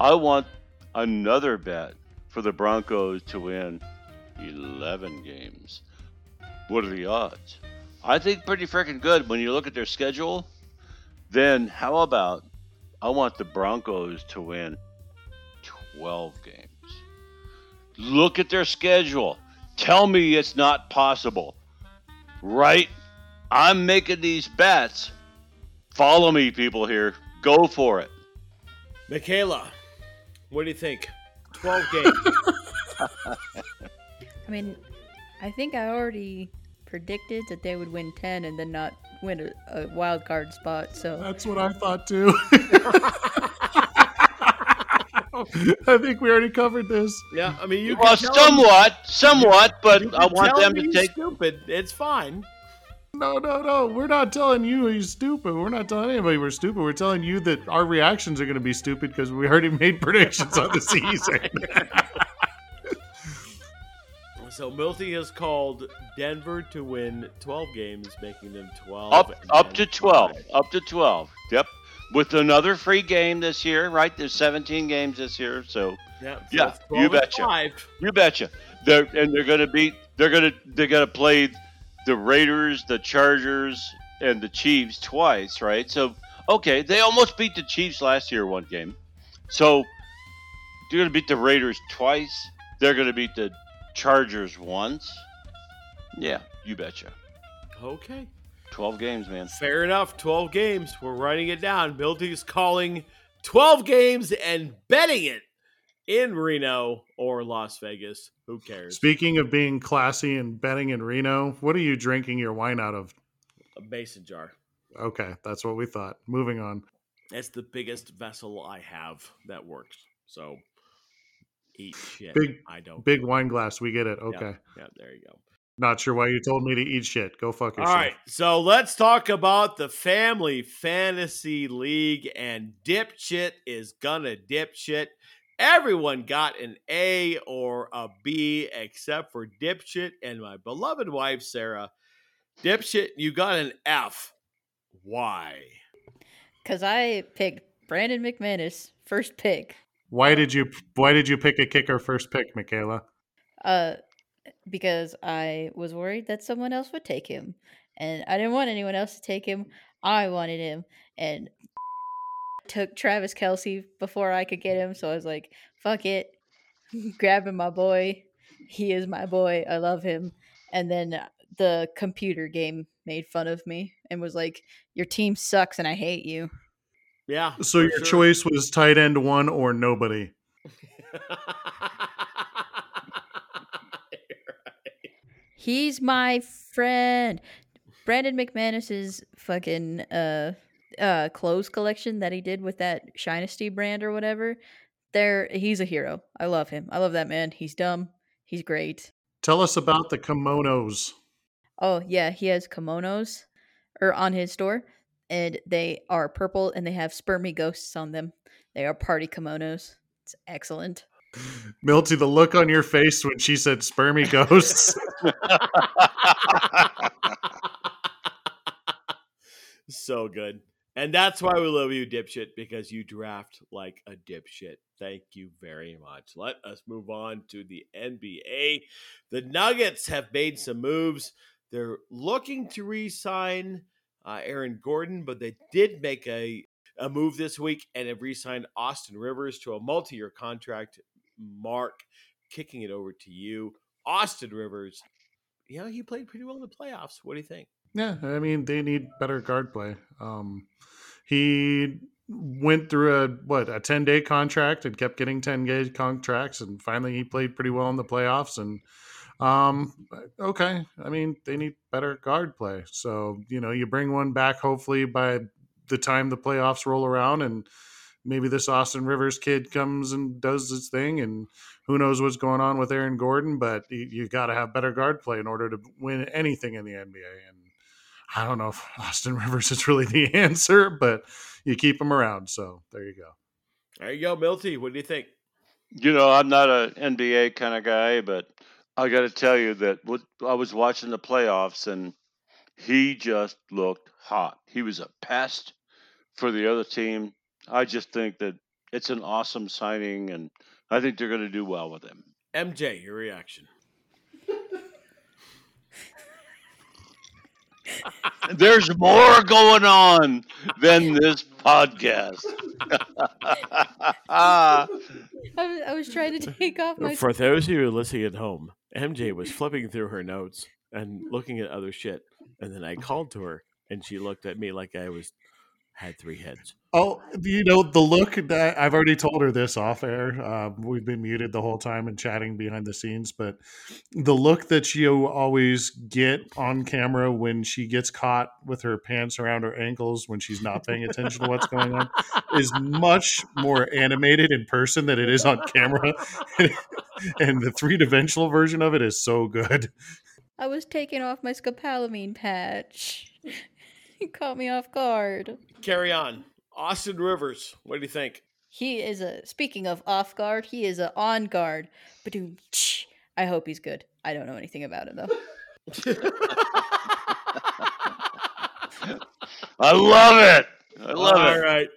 [0.00, 0.46] I want
[0.94, 1.94] another bet
[2.28, 3.80] for the Broncos to win
[4.38, 5.82] 11 games.
[6.68, 7.58] What are the odds?
[8.02, 10.46] I think pretty freaking good when you look at their schedule.
[11.30, 12.44] Then how about
[13.02, 14.76] I want the Broncos to win
[15.96, 16.65] 12 games.
[17.98, 19.38] Look at their schedule.
[19.76, 21.54] Tell me it's not possible.
[22.42, 22.88] Right?
[23.50, 25.12] I'm making these bets.
[25.94, 27.14] Follow me, people here.
[27.42, 28.10] Go for it.
[29.08, 29.70] Michaela,
[30.50, 31.08] what do you think?
[31.54, 32.18] 12 games.
[33.28, 34.76] I mean,
[35.42, 36.50] I think I already
[36.86, 40.96] predicted that they would win 10 and then not win a, a wild card spot.
[40.96, 42.36] So That's what I thought too.
[45.86, 47.12] I think we already covered this.
[47.34, 50.86] yeah, I mean, you well, can tell somewhat, somewhat, but I want them me to
[50.86, 51.10] he's take.
[51.12, 51.60] stupid.
[51.66, 52.44] It's fine.
[53.14, 53.86] No, no, no.
[53.86, 55.54] We're not telling you he's stupid.
[55.54, 56.82] We're not telling anybody we're stupid.
[56.82, 60.00] We're telling you that our reactions are going to be stupid because we already made
[60.02, 61.40] predictions on the season.
[64.56, 65.84] So Milty has called
[66.16, 69.12] Denver to win 12 games, making them 12.
[69.12, 70.32] Up, up to 12.
[70.32, 70.44] five.
[70.54, 71.30] Up to 12.
[71.52, 71.66] Yep.
[72.12, 74.16] With another free game this year, right?
[74.16, 76.46] There's 17 games this year, so Yeah, so
[76.92, 77.42] Yeah, you betcha.
[77.42, 77.88] Five.
[78.00, 78.50] You betcha.
[78.84, 79.94] They're and they're gonna beat.
[80.16, 81.50] They're gonna they're gonna play
[82.06, 83.82] the Raiders, the Chargers,
[84.20, 85.90] and the Chiefs twice, right?
[85.90, 86.14] So
[86.48, 88.94] okay, they almost beat the Chiefs last year one game.
[89.48, 89.84] So
[90.90, 92.48] they're gonna beat the Raiders twice.
[92.80, 93.50] They're gonna beat the
[93.94, 95.12] Chargers once.
[96.18, 97.12] Yeah, you betcha.
[97.82, 98.26] Okay.
[98.76, 99.48] Twelve games, man.
[99.48, 100.18] Fair enough.
[100.18, 100.92] 12 games.
[101.00, 101.96] We're writing it down.
[101.96, 103.06] Milty's calling
[103.42, 105.40] 12 games and betting it
[106.06, 108.32] in Reno or Las Vegas.
[108.46, 108.94] Who cares?
[108.96, 112.94] Speaking of being classy and betting in Reno, what are you drinking your wine out
[112.94, 113.14] of?
[113.78, 114.52] A mason jar.
[115.00, 116.18] Okay, that's what we thought.
[116.26, 116.82] Moving on.
[117.30, 119.96] That's the biggest vessel I have that works.
[120.26, 120.58] So
[121.78, 122.34] eat shit.
[122.34, 123.02] Big- I don't.
[123.06, 123.80] Big wine glass.
[123.80, 124.18] We get it.
[124.18, 124.54] Okay.
[124.76, 125.38] Yeah, there you go.
[125.78, 127.38] Not sure why you told me to eat shit.
[127.38, 127.94] Go fuck yourself.
[127.94, 135.08] right, so let's talk about the Family Fantasy League, and dipshit is gonna dipshit.
[135.58, 141.90] Everyone got an A or a B except for dipshit and my beloved wife Sarah.
[142.62, 144.32] Dipshit, you got an F.
[145.02, 145.60] Why?
[146.62, 149.76] because I picked Brandon McManus first pick,
[150.10, 153.02] Why did you Why did you pick a kicker first pick, Michaela?
[153.64, 153.94] uh,
[154.68, 157.54] because I was worried that someone else would take him,
[157.96, 159.66] and I didn't want anyone else to take him.
[160.02, 160.84] I wanted him,
[161.16, 161.50] and
[162.68, 164.94] took Travis Kelce before I could get him.
[164.94, 165.50] So I was like,
[165.82, 166.28] "Fuck it,
[167.18, 168.24] grabbing my boy.
[168.68, 169.64] He is my boy.
[169.68, 170.32] I love him."
[170.72, 171.20] And then
[171.58, 174.62] the computer game made fun of me and was like,
[174.94, 176.50] "Your team sucks, and I hate you."
[177.26, 177.54] Yeah.
[177.62, 178.04] So your sure.
[178.04, 180.30] choice was tight end one or nobody.
[185.66, 186.38] He's my
[186.70, 187.40] friend.
[188.04, 190.52] Brandon McManus's fucking uh
[190.96, 194.58] uh clothes collection that he did with that Shinesty brand or whatever.
[195.12, 196.22] There he's a hero.
[196.38, 196.88] I love him.
[196.92, 197.50] I love that man.
[197.50, 198.10] He's dumb.
[198.44, 199.10] He's great.
[199.42, 201.14] Tell us about the kimonos.
[201.82, 203.42] Oh yeah, he has kimonos
[204.00, 204.84] or on his store
[205.28, 208.32] and they are purple and they have spermy ghosts on them.
[208.76, 209.96] They are party kimonos.
[210.22, 211.06] It's excellent.
[211.82, 214.98] Milty, the look on your face when she said spermy ghosts.
[219.88, 220.60] so good.
[220.96, 224.76] And that's why we love you, dipshit, because you draft like a dipshit.
[224.98, 226.32] Thank you very much.
[226.36, 228.82] Let us move on to the NBA.
[229.30, 231.32] The Nuggets have made some moves.
[231.70, 233.82] They're looking to re sign
[234.24, 236.64] uh, Aaron Gordon, but they did make a,
[236.98, 240.98] a move this week and have re signed Austin Rivers to a multi year contract.
[241.38, 242.00] Mark,
[242.50, 243.72] kicking it over to you.
[244.04, 245.02] Austin Rivers,
[245.68, 247.18] you know, he played pretty well in the playoffs.
[247.22, 247.68] What do you think?
[247.96, 249.96] yeah, I mean they need better guard play.
[250.20, 250.66] Um,
[251.26, 256.60] he went through a what a ten day contract and kept getting ten day contracts,
[256.60, 258.58] and finally he played pretty well in the playoffs.
[258.58, 258.80] And
[259.40, 259.94] um,
[260.38, 262.84] okay, I mean they need better guard play.
[262.92, 265.40] So you know you bring one back hopefully by
[265.88, 267.66] the time the playoffs roll around, and
[268.26, 271.46] maybe this Austin Rivers kid comes and does his thing, and
[271.86, 274.92] who knows what's going on with Aaron Gordon, but you, you got to have better
[274.92, 277.48] guard play in order to win anything in the NBA.
[277.48, 277.58] And
[278.34, 281.22] I don't know if Austin Rivers is really the answer, but
[281.64, 282.48] you keep him around.
[282.48, 283.30] So there you go.
[283.98, 284.76] There you go, Milty.
[284.76, 285.26] What do you think?
[285.90, 288.46] You know, I'm not an NBA kind of guy, but
[288.96, 292.12] I got to tell you that what I was watching the playoffs and
[292.76, 294.58] he just looked hot.
[294.66, 295.72] He was a pest
[296.36, 297.32] for the other team.
[297.68, 298.54] I just think that
[298.92, 300.50] it's an awesome signing and
[300.90, 302.22] I think they're going to do well with him.
[302.54, 303.66] MJ, your reaction.
[308.54, 310.44] There's more going on
[310.80, 312.44] than this podcast.
[314.28, 314.86] I
[315.56, 317.14] was, I was trying to take off my.
[317.14, 321.60] For those of you listening at home, MJ was flipping through her notes and looking
[321.60, 322.22] at other shit,
[322.60, 325.32] and then I called to her, and she looked at me like I was
[325.96, 326.74] had three heads.
[326.92, 330.40] Oh, you know the look that I've already told her this off air.
[330.42, 333.56] Uh, we've been muted the whole time and chatting behind the scenes, but
[334.12, 339.38] the look that you always get on camera when she gets caught with her pants
[339.38, 342.10] around her ankles when she's not paying attention to what's going on
[342.54, 346.12] is much more animated in person than it is on camera,
[347.40, 349.90] and the three dimensional version of it is so good.
[350.58, 353.32] I was taking off my scopolamine patch.
[354.20, 355.58] you caught me off guard.
[355.82, 356.44] Carry on.
[356.76, 358.42] Austin Rivers, what do you think?
[358.68, 359.44] He is a.
[359.46, 361.88] Speaking of off guard, he is a on guard.
[362.24, 362.58] Badoom.
[363.36, 364.04] I hope he's good.
[364.24, 365.28] I don't know anything about him though.
[369.78, 370.66] I love it.
[371.00, 371.56] I love All it.
[371.56, 371.88] All right.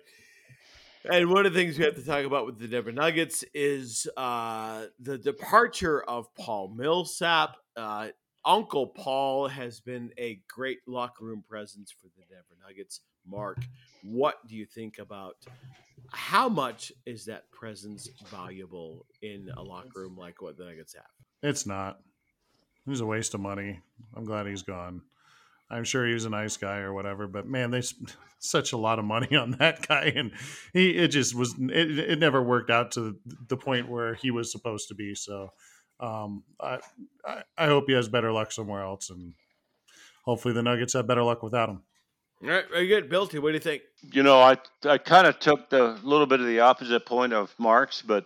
[1.12, 4.06] And one of the things we have to talk about with the Denver Nuggets is
[4.18, 7.56] uh, the departure of Paul Millsap.
[7.76, 8.10] Uh,
[8.50, 13.02] Uncle Paul has been a great locker room presence for the Denver Nuggets.
[13.24, 13.60] Mark,
[14.04, 15.36] what do you think about
[16.12, 21.06] how much is that presence valuable in a locker room like what the Nuggets have?
[21.44, 22.00] It's not.
[22.88, 23.82] He's a waste of money.
[24.16, 25.04] I'm glad he's gone.
[25.70, 28.78] I'm sure he was a nice guy or whatever, but man, they spent such a
[28.78, 30.32] lot of money on that guy, and
[30.74, 33.16] he it just was it, it never worked out to
[33.48, 35.14] the point where he was supposed to be.
[35.14, 35.50] So,
[36.00, 36.80] um, I,
[37.26, 39.34] I I hope he has better luck somewhere else, and
[40.24, 41.82] hopefully the Nuggets have better luck without him.
[42.42, 43.10] All right, very good.
[43.10, 43.82] Milty, what do you think?
[44.14, 47.54] You know, I I kind of took the little bit of the opposite point of
[47.58, 48.26] Mark's, but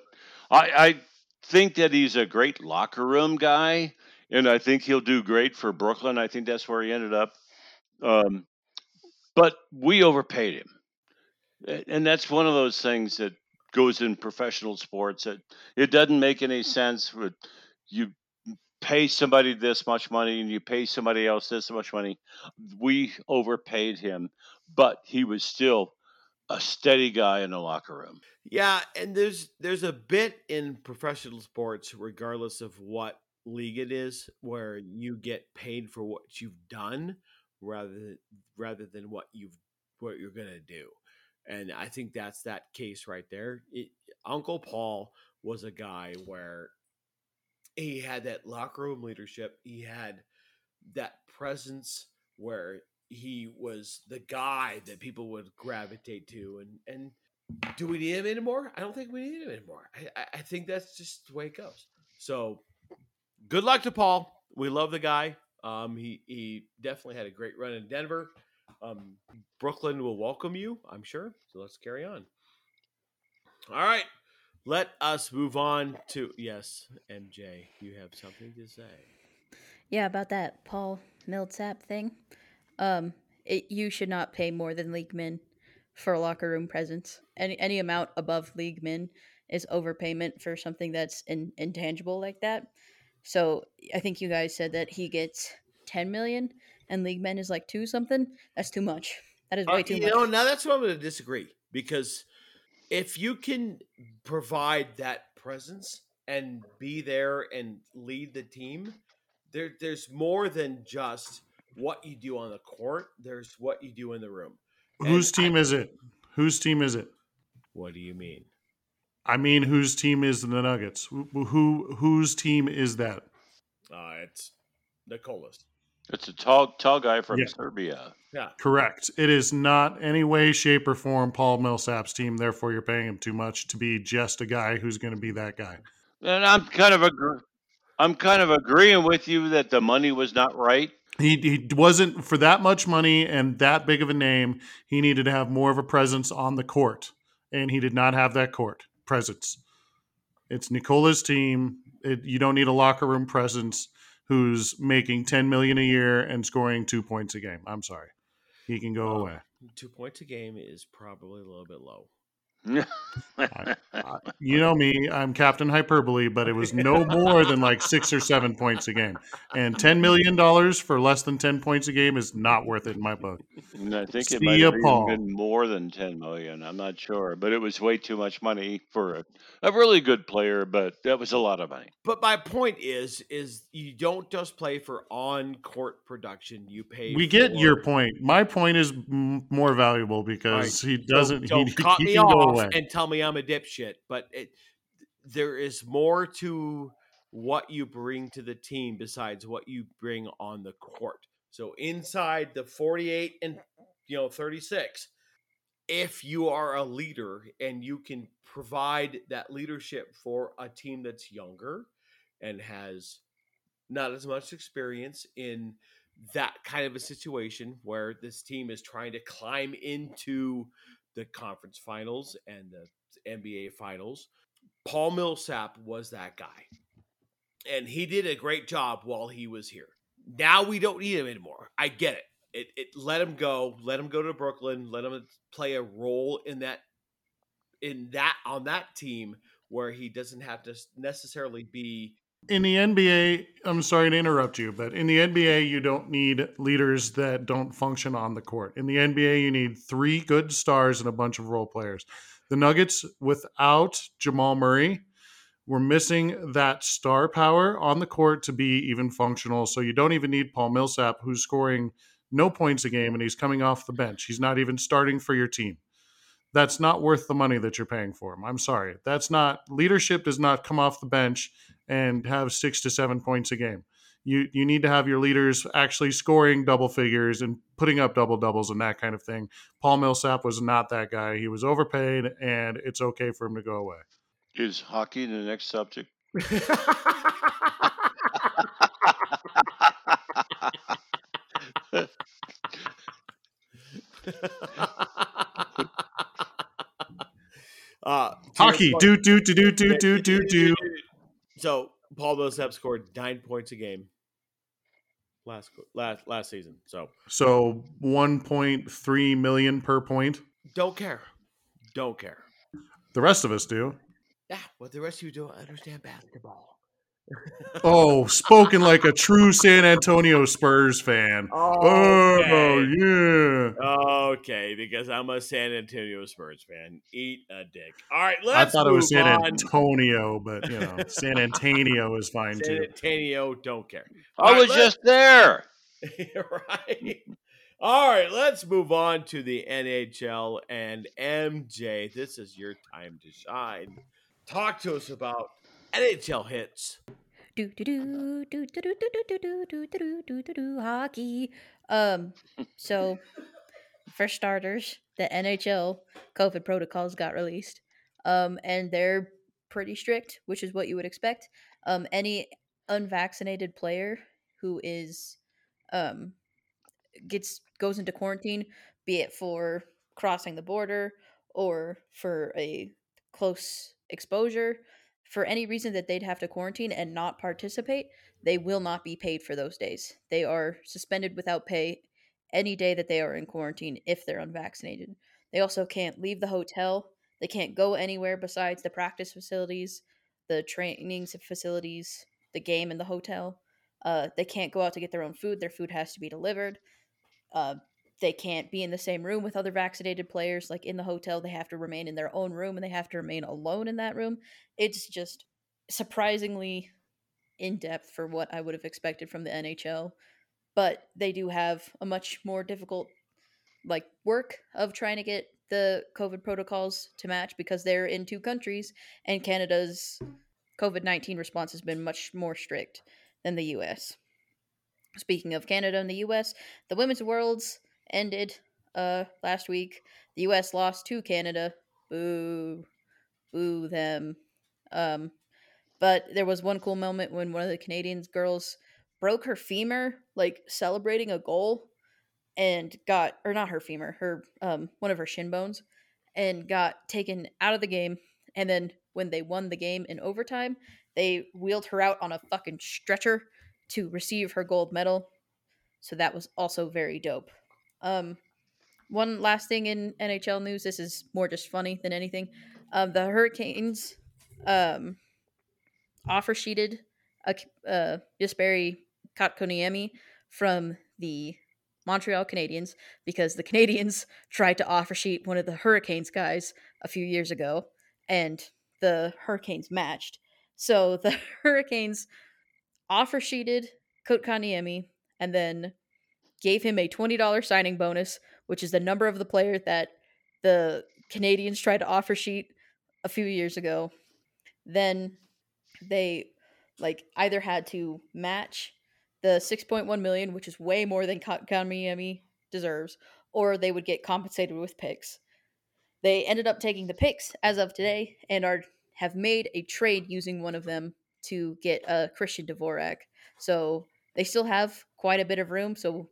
[0.51, 0.95] I, I
[1.43, 3.95] think that he's a great locker room guy,
[4.29, 6.19] and I think he'll do great for Brooklyn.
[6.19, 7.33] I think that's where he ended up.
[8.03, 8.45] Um,
[9.35, 13.33] but we overpaid him, and that's one of those things that
[13.73, 15.25] goes in professional sports.
[15.25, 15.39] That
[15.75, 16.67] it doesn't make any hmm.
[16.67, 17.13] sense.
[17.13, 17.33] With
[17.87, 18.11] you
[18.81, 22.19] pay somebody this much money and you pay somebody else this much money.
[22.79, 24.29] We overpaid him,
[24.75, 25.93] but he was still
[26.49, 28.19] a steady guy in the locker room.
[28.43, 34.29] Yeah, and there's there's a bit in professional sports, regardless of what league it is,
[34.41, 37.15] where you get paid for what you've done
[37.61, 38.17] rather than
[38.57, 39.57] rather than what you've
[39.99, 40.89] what you're gonna do.
[41.47, 43.63] And I think that's that case right there.
[43.71, 43.89] It,
[44.25, 46.69] Uncle Paul was a guy where
[47.75, 49.59] he had that locker room leadership.
[49.63, 50.21] He had
[50.93, 57.11] that presence where he was the guy that people would gravitate to and and
[57.77, 58.71] do we need him anymore?
[58.75, 59.89] I don't think we need him anymore.
[60.15, 61.87] I, I, think that's just the way it goes.
[62.17, 62.61] So
[63.47, 64.43] good luck to Paul.
[64.55, 65.35] We love the guy.
[65.63, 68.31] Um, he he definitely had a great run in Denver.
[68.81, 69.13] Um,
[69.59, 71.33] Brooklyn will welcome you, I'm sure.
[71.51, 72.25] So let's carry on.
[73.69, 74.03] All right,
[74.65, 77.67] let us move on to yes, MJ.
[77.79, 78.83] You have something to say.
[79.89, 82.11] Yeah, about that Paul Millsap thing.
[82.79, 83.13] Um,
[83.45, 85.39] it, you should not pay more than league min
[85.93, 87.21] for locker room presence.
[87.37, 89.09] Any any amount above league min
[89.49, 92.67] is overpayment for something that's in, intangible like that.
[93.23, 95.53] So I think you guys said that he gets
[95.85, 96.49] ten million
[96.93, 98.27] and league min is like two something.
[98.55, 99.13] That's too much.
[99.49, 100.11] That is way Uh, too you much.
[100.13, 102.25] know, now that's what I'm going to disagree because
[102.89, 103.79] if you can
[104.23, 108.93] provide that presence and be there and lead the team,
[109.51, 111.41] there there's more than just
[111.75, 113.09] what you do on the court.
[113.19, 114.53] There's what you do in the room.
[114.99, 115.95] Whose And I- team is it?
[116.35, 117.11] Whose team is it?
[117.73, 118.45] What do you mean?
[119.25, 121.05] I mean, whose team is the Nuggets?
[121.05, 123.23] Who, who whose team is that?
[123.91, 124.51] Uh, it's
[125.07, 125.59] Nikola's.
[126.11, 127.45] It's a tall, tall guy from Yeah.
[127.45, 128.13] Serbia.
[128.33, 128.49] Yeah.
[128.59, 129.11] Correct.
[129.17, 132.37] It is not any way, shape, or form Paul Millsap's team.
[132.37, 135.31] Therefore, you're paying him too much to be just a guy who's going to be
[135.31, 135.77] that guy.
[136.21, 137.41] And I'm kind of agr
[137.99, 140.89] I'm kind of agreeing with you that the money was not right.
[141.19, 144.59] He, he wasn't for that much money and that big of a name.
[144.87, 147.11] He needed to have more of a presence on the court,
[147.51, 149.57] and he did not have that court presence.
[150.49, 151.77] It's Nikola's team.
[152.03, 153.89] It, you don't need a locker room presence
[154.27, 157.61] who's making ten million a year and scoring two points a game.
[157.67, 158.09] I'm sorry,
[158.67, 159.37] he can go away.
[159.75, 162.07] Two points a game is probably a little bit low.
[164.39, 168.19] You know me, I'm Captain Hyperbole, but it was no more than like six or
[168.19, 169.17] seven points a game.
[169.55, 173.01] And $10 million for less than 10 points a game is not worth it in
[173.01, 173.41] my book.
[173.73, 175.07] And I think it might have Paul.
[175.07, 176.63] been more than ten million.
[176.63, 179.25] I'm not sure, but it was way too much money for a,
[179.63, 180.65] a really good player.
[180.65, 181.87] But that was a lot of money.
[182.03, 186.65] But my point is, is you don't just play for on-court production.
[186.67, 187.15] You pay.
[187.15, 188.21] We get your point.
[188.21, 191.47] My point is m- more valuable because he doesn't.
[191.47, 192.69] Don't, he, don't cut he me can off away.
[192.73, 193.93] and tell me I'm a dipshit.
[194.07, 194.51] But it,
[195.25, 196.91] there is more to
[197.31, 201.27] what you bring to the team besides what you bring on the court.
[201.49, 203.59] So inside the 48 and
[204.07, 205.07] you know 36,
[205.87, 211.31] if you are a leader and you can provide that leadership for a team that's
[211.31, 211.85] younger
[212.41, 213.19] and has
[213.89, 215.73] not as much experience in
[216.33, 220.67] that kind of a situation where this team is trying to climb into
[221.15, 224.29] the conference finals and the NBA finals.
[224.85, 226.67] Paul Millsap was that guy.
[227.71, 229.87] And he did a great job while he was here.
[230.37, 231.69] Now we don't need him anymore.
[231.77, 232.23] I get it.
[232.53, 233.77] It, it let him go.
[233.81, 234.91] Let him go to Brooklyn.
[234.91, 236.79] Let him play a role in that
[237.81, 239.35] in that on that team
[239.69, 242.13] where he doesn't have to necessarily be
[242.49, 246.47] in the NBA, I'm sorry to interrupt you, but in the NBA, you don't need
[246.57, 248.73] leaders that don't function on the court.
[248.77, 252.05] In the NBA, you need three good stars and a bunch of role players.
[252.49, 255.01] The Nuggets, without Jamal Murray,
[255.65, 259.65] were missing that star power on the court to be even functional.
[259.65, 261.91] So you don't even need Paul Millsap, who's scoring
[262.31, 264.25] no points a game and he's coming off the bench.
[264.25, 265.77] He's not even starting for your team.
[266.53, 268.43] That's not worth the money that you're paying for him.
[268.43, 268.95] I'm sorry.
[269.05, 271.51] That's not leadership does not come off the bench
[271.87, 273.83] and have six to seven points a game.
[274.25, 278.37] You you need to have your leaders actually scoring double figures and putting up double
[278.37, 279.49] doubles and that kind of thing.
[279.81, 281.37] Paul Millsap was not that guy.
[281.37, 283.97] He was overpaid, and it's okay for him to go away.
[284.55, 286.09] Is hockey the next subject?
[298.03, 300.75] uh, Hockey, do do do do do do do do.
[301.63, 304.07] So Paul Millsap scored nine points a game
[305.45, 306.75] last last last season.
[306.83, 310.41] So So 1.3 million per point.
[310.73, 311.21] don't care,
[311.95, 312.39] don't care.
[313.13, 313.95] The rest of us do.
[314.49, 316.72] Yeah, what the rest of you don't understand basketball.
[317.83, 321.49] Oh, spoken like a true San Antonio Spurs fan.
[321.51, 322.93] Oh, Okay.
[322.97, 323.71] yeah.
[323.81, 327.01] Okay, because I'm a San Antonio Spurs fan.
[327.11, 327.93] Eat a dick.
[328.11, 329.45] All right, I let's thought it was San on.
[329.45, 332.83] Antonio, but you know, San Antonio is fine San too.
[332.89, 334.05] Antonio, don't care.
[334.37, 335.63] I All was just there.
[336.35, 337.23] right.
[337.79, 342.13] All right, let's move on to the NHL and MJ.
[342.13, 343.97] This is your time to shine.
[344.45, 345.49] Talk to us about
[345.93, 346.99] NHL hits.
[347.55, 348.95] do do do do do do
[349.29, 351.51] do do do do do do hockey.
[351.89, 352.33] Um,
[352.77, 353.19] so
[354.09, 355.99] for starters, the NHL
[356.35, 357.81] COVID protocols got released,
[358.25, 359.29] um, and they're
[359.69, 361.47] pretty strict, which is what you would expect.
[361.85, 362.47] Um, any
[362.89, 364.17] unvaccinated player
[364.61, 365.37] who is
[365.91, 366.33] um
[367.27, 368.65] gets goes into quarantine,
[369.05, 369.83] be it for
[370.15, 371.13] crossing the border
[371.53, 372.89] or for a
[373.31, 374.77] close exposure,
[375.33, 378.05] for any reason that they'd have to quarantine and not participate,
[378.43, 380.13] they will not be paid for those days.
[380.29, 382.01] They are suspended without pay
[382.53, 385.15] any day that they are in quarantine if they're unvaccinated.
[385.51, 387.09] They also can't leave the hotel.
[387.41, 390.03] They can't go anywhere besides the practice facilities,
[390.49, 393.57] the training facilities, the game and the hotel.
[394.05, 395.59] Uh, they can't go out to get their own food.
[395.59, 396.77] Their food has to be delivered.
[397.51, 397.75] Uh,
[398.23, 400.69] they can't be in the same room with other vaccinated players.
[400.69, 403.09] Like in the hotel, they have to remain in their own room and they have
[403.09, 404.37] to remain alone in that room.
[404.77, 405.43] It's just
[405.91, 406.89] surprisingly
[407.59, 410.11] in depth for what I would have expected from the NHL.
[410.73, 413.09] But they do have a much more difficult
[413.85, 418.39] like work of trying to get the COVID protocols to match because they're in two
[418.39, 418.93] countries
[419.25, 420.17] and Canada's
[420.79, 423.01] COVID 19 response has been much more strict
[423.43, 424.15] than the US.
[425.17, 426.53] Speaking of Canada and the US,
[426.87, 427.79] the Women's Worlds
[428.13, 428.57] ended
[428.95, 430.03] uh last week.
[430.35, 431.73] The US lost to Canada.
[432.09, 432.85] Boo.
[433.51, 434.35] Boo them.
[434.91, 435.31] Um
[435.99, 438.77] but there was one cool moment when one of the Canadians girls
[439.19, 441.89] broke her femur like celebrating a goal
[442.55, 445.83] and got or not her femur, her um one of her shin bones
[446.35, 448.17] and got taken out of the game
[448.55, 450.75] and then when they won the game in overtime,
[451.15, 453.43] they wheeled her out on a fucking stretcher
[453.89, 455.29] to receive her gold medal.
[456.01, 457.51] So that was also very dope.
[458.03, 458.37] Um
[459.13, 460.83] one last thing in NHL news.
[460.83, 462.47] This is more just funny than anything.
[462.91, 464.15] Um, the Hurricanes
[464.65, 465.17] um,
[466.27, 466.99] offer sheeted
[467.45, 467.55] a
[467.87, 468.97] uh, Jesperi
[470.49, 471.55] from the
[472.05, 472.91] Montreal Canadiens
[473.25, 476.73] because the Canadiens tried to offer sheet one of the Hurricanes guys
[477.03, 477.85] a few years ago,
[478.27, 478.63] and
[479.01, 480.39] the Hurricanes matched.
[480.75, 482.27] So the Hurricanes
[483.09, 483.89] offer sheeted
[484.27, 485.05] Kotkaniemi
[485.39, 485.93] and then
[486.63, 490.09] gave him a $20 signing bonus, which is the number of the player that
[490.63, 492.67] the Canadiens tried to offer sheet
[493.23, 494.11] a few years ago.
[494.85, 495.37] Then
[496.09, 496.45] they
[496.99, 498.93] like either had to match
[499.41, 502.41] the 6.1 million, which is way more than Kotkaniemi
[502.71, 503.17] deserves,
[503.51, 505.39] or they would get compensated with picks.
[506.21, 508.83] They ended up taking the picks as of today and are
[509.15, 513.17] have made a trade using one of them to get a uh, Christian Dvorak.
[513.59, 515.95] So they still have quite a bit of room.
[515.95, 516.29] So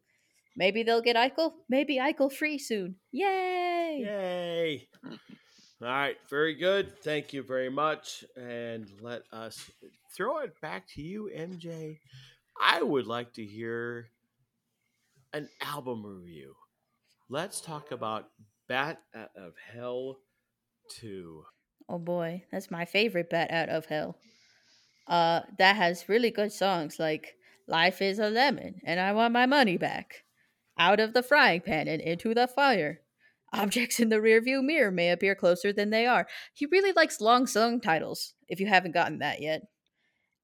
[0.56, 1.52] maybe they'll get Eichel.
[1.70, 2.96] Maybe Eichel free soon.
[3.12, 4.04] Yay!
[4.06, 4.88] Yay!
[5.04, 6.98] All right, very good.
[7.00, 8.24] Thank you very much.
[8.38, 9.72] And let us
[10.16, 11.98] throw it back to you, MJ.
[12.62, 14.10] I would like to hear
[15.34, 16.54] an album review.
[17.30, 18.30] Let's talk about
[18.68, 20.18] Bat Out of Hell
[21.00, 21.44] 2.
[21.90, 24.18] Oh boy, that's my favorite Bat Out of Hell.
[25.08, 27.36] Uh, that has really good songs like
[27.68, 30.24] Life is a Lemon and I Want My Money Back.
[30.82, 33.02] Out of the frying pan and into the fire.
[33.54, 36.28] Objects in the rearview mirror may appear closer than they are.
[36.56, 39.62] He really likes long song titles, if you haven't gotten that yet.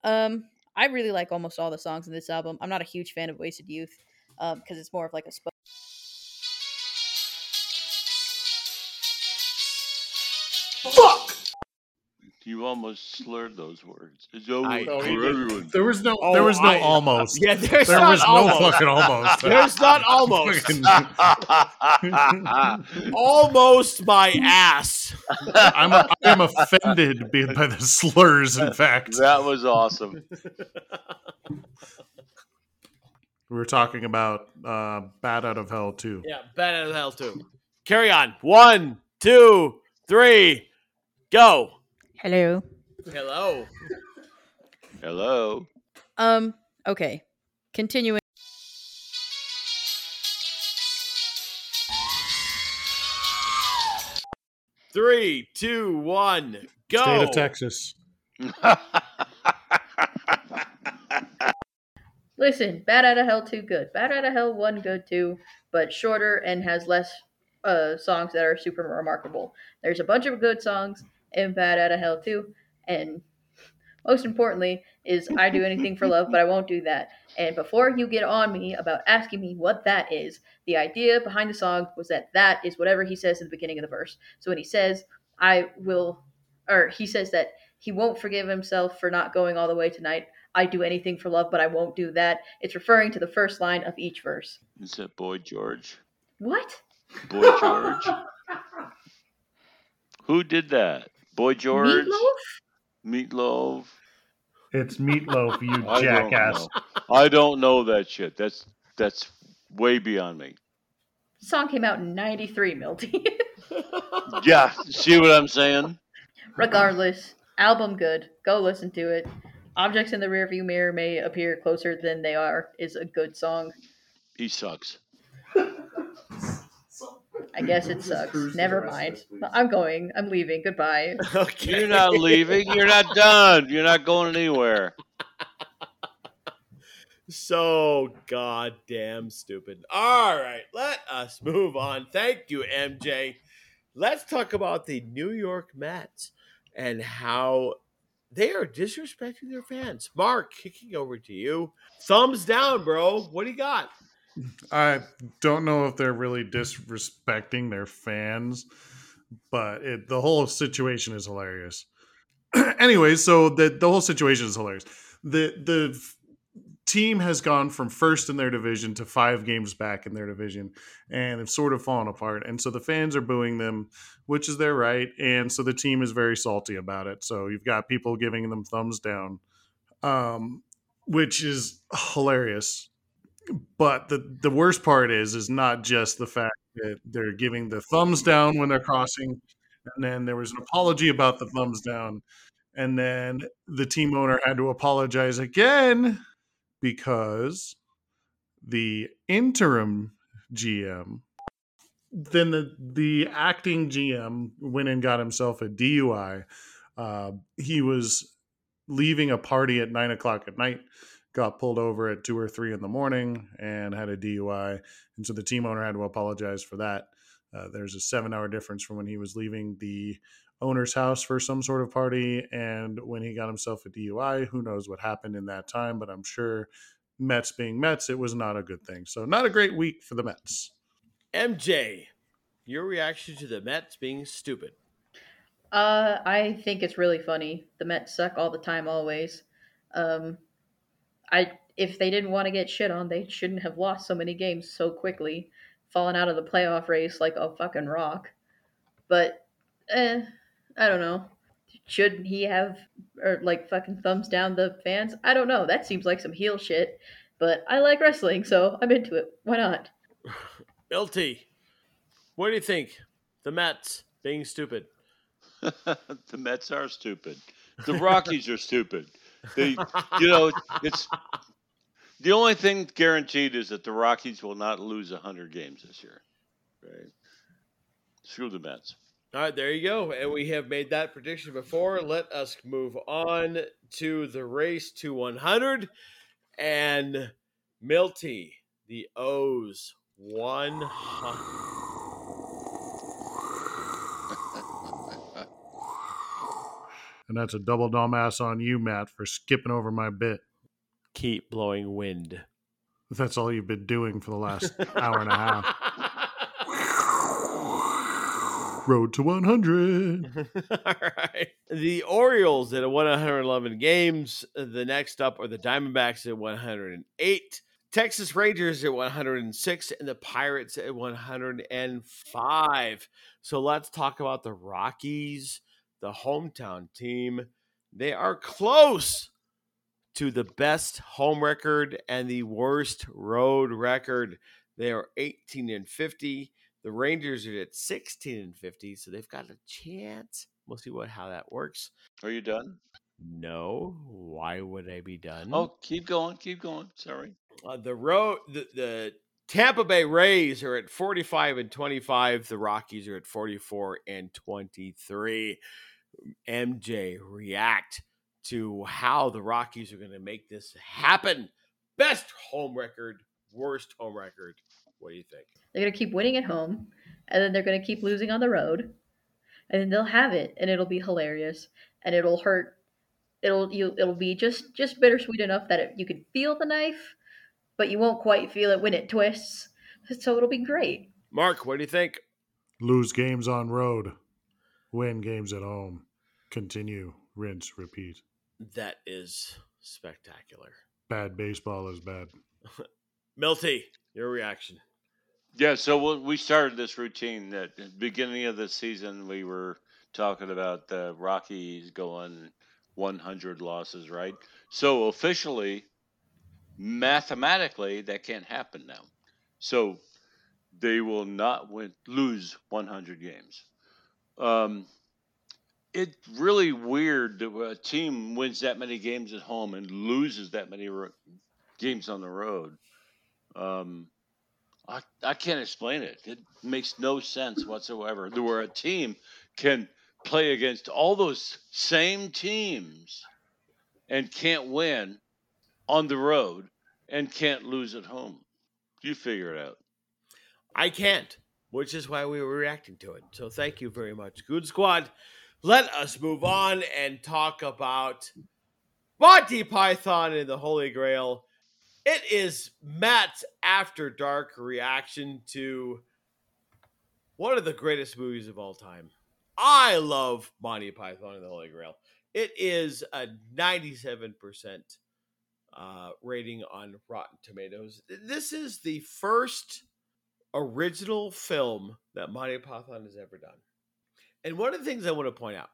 [0.04, 0.44] Um,
[0.76, 2.60] I really like almost all the songs in this album.
[2.62, 3.98] I'm not a huge fan of Wasted Youth
[4.38, 5.32] because um, it's more of like a.
[12.48, 14.30] You almost slurred those words.
[14.32, 15.68] It's over I- for I- everyone.
[15.74, 16.18] There was no.
[16.22, 17.42] Oh, there was no I- almost.
[17.42, 18.62] Yeah, there's there not was no almost.
[18.62, 19.42] fucking almost.
[19.42, 20.62] There's not almost.
[22.02, 25.14] Fucking- almost my ass.
[25.54, 28.56] I'm I am offended by by the slurs.
[28.58, 30.24] In fact, that was awesome.
[33.50, 36.24] we were talking about uh, "Bat Out of Hell" too.
[36.26, 37.46] Yeah, bad out of hell too.
[37.84, 38.36] Carry on.
[38.40, 40.70] One, two, three,
[41.30, 41.72] go.
[42.20, 42.64] Hello.
[43.06, 43.68] Hello.
[45.02, 45.68] Hello.
[46.18, 46.56] Um.
[46.88, 47.22] Okay.
[47.76, 48.20] Continuing.
[54.92, 56.58] Three, two, one,
[56.90, 57.04] go.
[57.04, 57.94] State of Texas.
[62.40, 63.94] Listen, Bat Out of Hell 2 good.
[63.94, 65.38] Bat Out of Hell 1 good too,
[65.72, 67.12] but shorter and has less
[67.64, 69.54] uh, songs that are super remarkable.
[69.84, 71.04] There's a bunch of good songs
[71.38, 72.54] in Bat Out of Hell too.
[72.88, 73.22] and
[74.06, 77.10] most importantly is I Do Anything for Love, but I won't do that.
[77.38, 81.50] And before you get on me about asking me what that is, the idea behind
[81.50, 84.18] the song was that that is whatever he says in the beginning of the verse.
[84.40, 85.04] So when he says,
[85.40, 86.24] I will,
[86.70, 90.28] or he says that he won't forgive himself for not going all the way tonight.
[90.56, 92.40] I do anything for love, but I won't do that.
[92.62, 94.60] It's referring to the first line of each verse.
[94.82, 95.98] Is that Boy George?
[96.40, 96.82] What?
[97.30, 98.04] Boy George?
[100.24, 101.10] Who did that?
[101.38, 102.06] Boy George?
[102.06, 103.06] Meatloaf?
[103.06, 103.86] Meatloaf?
[104.74, 106.68] It's meatloaf, you I don't jackass.
[107.10, 108.36] I don't know that shit.
[108.36, 108.66] That's
[108.98, 109.32] that's
[109.72, 110.56] way beyond me.
[111.40, 113.26] The song came out in 93, Milty.
[114.44, 115.98] Yeah, see what I'm saying?
[116.58, 118.30] Regardless, album good.
[118.46, 119.28] Go listen to it.
[119.78, 123.72] Objects in the rearview mirror may appear closer than they are is a good song.
[124.38, 125.00] He sucks.
[127.58, 128.56] I guess it sucks.
[128.56, 129.26] Never mind.
[129.52, 130.12] I'm going.
[130.16, 130.62] I'm leaving.
[130.64, 131.16] Goodbye.
[131.36, 131.80] Okay.
[131.80, 132.72] You're not leaving.
[132.72, 133.68] You're not done.
[133.70, 134.96] You're not going anywhere.
[137.30, 139.84] So goddamn stupid.
[139.90, 142.08] All right, let us move on.
[142.14, 143.36] Thank you, MJ.
[143.94, 146.32] Let's talk about the New York Mets
[146.74, 147.74] and how
[148.32, 150.10] they are disrespecting their fans.
[150.16, 151.74] Mark, kicking over to you.
[152.04, 153.24] Thumbs down, bro.
[153.24, 153.90] What do you got?
[154.72, 155.02] I
[155.42, 158.66] don't know if they're really disrespecting their fans,
[159.52, 161.86] but it, the whole situation is hilarious.
[162.80, 164.86] anyway, so the the whole situation is hilarious.
[165.24, 166.00] The the
[166.86, 170.72] team has gone from first in their division to five games back in their division,
[171.10, 172.48] and it's sort of fallen apart.
[172.48, 173.90] And so the fans are booing them,
[174.26, 175.10] which is their right.
[175.20, 177.24] And so the team is very salty about it.
[177.24, 179.40] So you've got people giving them thumbs down,
[180.02, 180.64] um,
[181.06, 181.82] which is
[182.14, 182.90] hilarious
[183.78, 187.82] but the the worst part is is not just the fact that they're giving the
[187.82, 189.42] thumbs down when they're crossing
[189.96, 192.22] and then there was an apology about the thumbs down
[192.76, 196.20] and then the team owner had to apologize again
[196.82, 197.76] because
[198.68, 200.12] the interim
[200.54, 201.22] GM
[202.12, 206.46] then the the acting GM went and got himself a DUI.
[206.98, 208.34] Uh, he was
[208.88, 210.80] leaving a party at nine o'clock at night,
[211.38, 214.82] got pulled over at two or three in the morning, and had a DUI.
[215.16, 217.10] And so the team owner had to apologize for that.
[217.56, 220.18] Uh, there's a seven hour difference from when he was leaving the
[220.62, 224.48] owner's house for some sort of party and when he got himself a DUI.
[224.48, 226.70] Who knows what happened in that time, but I'm sure
[227.20, 229.06] Mets being Mets, it was not a good thing.
[229.06, 230.72] So, not a great week for the Mets.
[231.36, 232.08] MJ,
[232.66, 234.72] your reaction to the Mets being stupid.
[235.72, 237.68] Uh, I think it's really funny.
[237.78, 239.44] The Mets suck all the time, always.
[239.94, 240.40] Um,
[241.32, 244.34] I if they didn't want to get shit on, they shouldn't have lost so many
[244.34, 245.50] games so quickly,
[245.90, 248.30] falling out of the playoff race like a fucking rock.
[249.08, 249.46] But,
[249.90, 250.24] eh,
[250.78, 251.26] I don't know.
[251.86, 252.78] Should he have
[253.24, 255.14] or like fucking thumbs down the fans?
[255.24, 255.66] I don't know.
[255.66, 257.00] That seems like some heel shit.
[257.40, 259.32] But I like wrestling, so I'm into it.
[259.44, 259.90] Why not?
[260.92, 261.48] Milty,
[262.36, 262.98] what do you think?
[263.44, 264.88] The Mets being stupid.
[265.62, 267.38] the Mets are stupid.
[267.86, 269.12] The Rockies are stupid.
[269.56, 269.78] They,
[270.20, 270.52] you know,
[270.84, 271.08] it's
[272.20, 276.22] the only thing guaranteed is that the Rockies will not lose hundred games this year.
[276.84, 277.12] Right?
[278.24, 278.96] Screw the Mets.
[279.34, 280.12] All right, there you go.
[280.14, 282.02] And we have made that prediction before.
[282.02, 283.60] Let us move on
[283.98, 285.90] to the race to 100.
[286.58, 287.32] And
[287.82, 288.54] Milty,
[288.88, 291.77] the O's, 100.
[297.30, 300.42] And that's a double dumbass on you, Matt, for skipping over my bit.
[301.14, 302.42] Keep blowing wind.
[303.12, 305.76] That's all you've been doing for the last hour and a half.
[308.88, 310.32] Road to 100.
[310.86, 311.48] All right.
[311.70, 314.46] The Orioles at 111 games.
[314.56, 317.62] The next up are the Diamondbacks at 108.
[317.92, 323.10] Texas Rangers at 106 and the Pirates at 105.
[323.42, 325.62] So let's talk about the Rockies,
[326.02, 327.48] the hometown team.
[327.94, 329.30] They are close
[330.16, 334.38] to the best home record and the worst road record.
[334.78, 336.52] They are 18 and 50.
[336.84, 340.48] The Rangers are at 16 and 50, so they've got a chance.
[340.68, 341.92] We'll see what how that works.
[342.24, 342.78] Are you done?
[343.20, 345.50] No, why would I be done?
[345.52, 346.90] Oh, keep going, keep going.
[346.96, 347.32] Sorry.
[347.66, 349.14] Uh, the road the, the
[349.48, 352.48] Tampa Bay Rays are at 45 and 25.
[352.48, 355.58] The Rockies are at 44 and 23.
[356.50, 358.02] MJ react
[358.46, 361.50] to how the Rockies are going to make this happen.
[361.98, 364.56] Best home record, worst home record.
[365.00, 365.46] What do you think?
[365.74, 366.88] They're gonna keep winning at home,
[367.28, 368.94] and then they're gonna keep losing on the road,
[369.70, 371.68] and then they'll have it, and it'll be hilarious,
[372.04, 372.78] and it'll hurt.
[373.42, 373.94] It'll you.
[373.98, 377.16] It'll be just just bittersweet enough that it, you can feel the knife,
[377.78, 379.70] but you won't quite feel it when it twists.
[380.20, 381.12] So it'll be great.
[381.32, 382.20] Mark, what do you think?
[382.82, 384.12] Lose games on road,
[384.92, 386.06] win games at home.
[386.50, 388.22] Continue, rinse, repeat.
[388.76, 390.70] That is spectacular.
[391.10, 392.28] Bad baseball is bad.
[393.38, 394.78] Milty, your reaction.
[395.56, 399.44] Yeah, so we- we started this routine that at the beginning of the season we
[399.44, 399.80] were
[400.14, 402.52] talking about the Rockies going
[402.96, 404.34] 100 losses, right?
[404.70, 405.86] So officially,
[406.78, 409.02] mathematically, that can't happen now.
[409.60, 409.98] So
[410.80, 413.64] they will not win, lose 100 games.
[414.38, 414.86] Um,
[415.94, 420.70] it's really weird that a team wins that many games at home and loses that
[420.70, 421.10] many ro-
[421.80, 422.78] games on the road.
[423.56, 424.08] Um,
[424.88, 426.22] I, I can't explain it.
[426.26, 428.30] It makes no sense whatsoever.
[428.30, 429.16] Where a team
[429.58, 429.90] can
[430.24, 433.26] play against all those same teams
[434.10, 435.20] and can't win
[435.88, 436.68] on the road
[437.10, 438.42] and can't lose at home.
[439.04, 439.78] You figure it out.
[440.76, 441.38] I can't,
[441.72, 443.24] which is why we were reacting to it.
[443.32, 445.10] So thank you very much, Goon Squad.
[445.64, 448.32] Let us move on and talk about
[449.20, 451.46] Monty Python and the Holy Grail.
[452.06, 456.00] It is Matt's After Dark reaction to
[457.38, 459.10] one of the greatest movies of all time.
[459.58, 461.96] I love Monty Python and the Holy Grail.
[462.34, 464.34] It is a 97%
[465.78, 468.02] uh, rating on Rotten Tomatoes.
[468.26, 469.84] This is the first
[470.54, 473.52] original film that Monty Python has ever done.
[474.44, 475.70] And one of the things I want to point out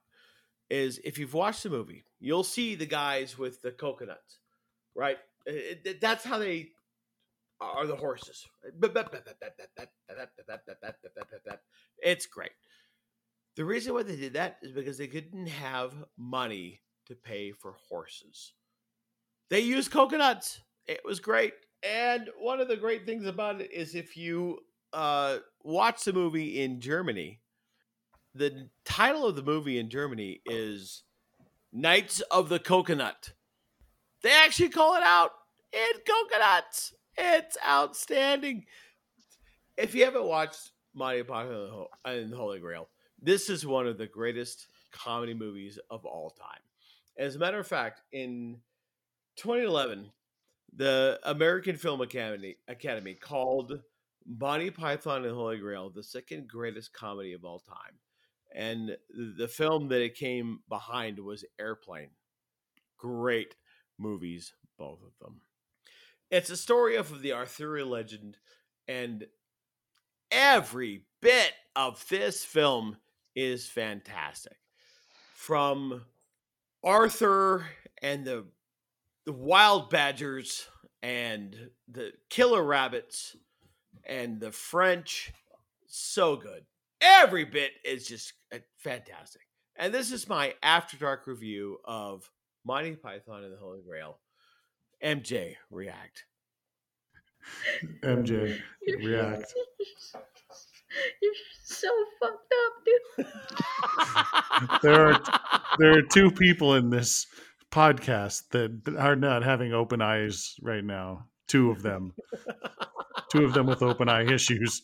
[0.69, 4.39] is if you've watched the movie, you'll see the guys with the coconuts,
[4.95, 5.17] right?
[5.45, 6.71] It- it- that's how they
[7.61, 8.45] are the horses.
[11.99, 12.51] It's great.
[13.55, 17.73] The reason why they did that is because they didn't have money to pay for
[17.87, 18.53] horses.
[19.53, 20.61] They use coconuts.
[20.87, 21.53] It was great.
[21.83, 24.57] And one of the great things about it is if you
[24.93, 27.39] uh, watched the movie in Germany.
[28.33, 31.03] The title of the movie in Germany is
[31.71, 33.33] Knights of the Coconut.
[34.23, 35.33] They actually call it out
[35.71, 36.95] in coconuts.
[37.15, 38.65] It's outstanding.
[39.77, 42.89] If you haven't watched Monty Python and the Holy Grail,
[43.21, 46.61] this is one of the greatest comedy movies of all time.
[47.19, 48.57] As a matter of fact, in
[49.37, 50.11] 2011,
[50.75, 53.81] the American Film Academy Academy called
[54.25, 57.99] Monty Python and the Holy Grail the second greatest comedy of all time.
[58.55, 58.97] And
[59.37, 62.11] the film that it came behind was Airplane.
[62.97, 63.55] Great
[63.97, 65.41] movies, both of them.
[66.29, 68.37] It's a story of the Arthurian legend,
[68.87, 69.25] and
[70.31, 72.97] every bit of this film
[73.35, 74.57] is fantastic.
[75.33, 76.03] From
[76.83, 77.65] Arthur
[78.01, 78.45] and the
[79.25, 80.67] the wild badgers
[81.01, 83.35] and the killer rabbits
[84.05, 85.31] and the French,
[85.87, 86.65] so good.
[87.01, 89.41] Every bit is just uh, fantastic.
[89.75, 92.29] And this is my after dark review of
[92.65, 94.19] Monty Python and the Holy Grail.
[95.03, 96.23] MJ react.
[98.03, 99.53] MJ, You're- react.
[101.21, 101.33] You're
[101.63, 101.87] so
[102.21, 103.27] fucked up, dude.
[104.83, 105.21] There are
[105.79, 107.25] there are two people in this
[107.73, 111.25] podcast that are not having open eyes right now.
[111.47, 112.13] Two of them.
[113.31, 114.83] Two of them with open eye issues.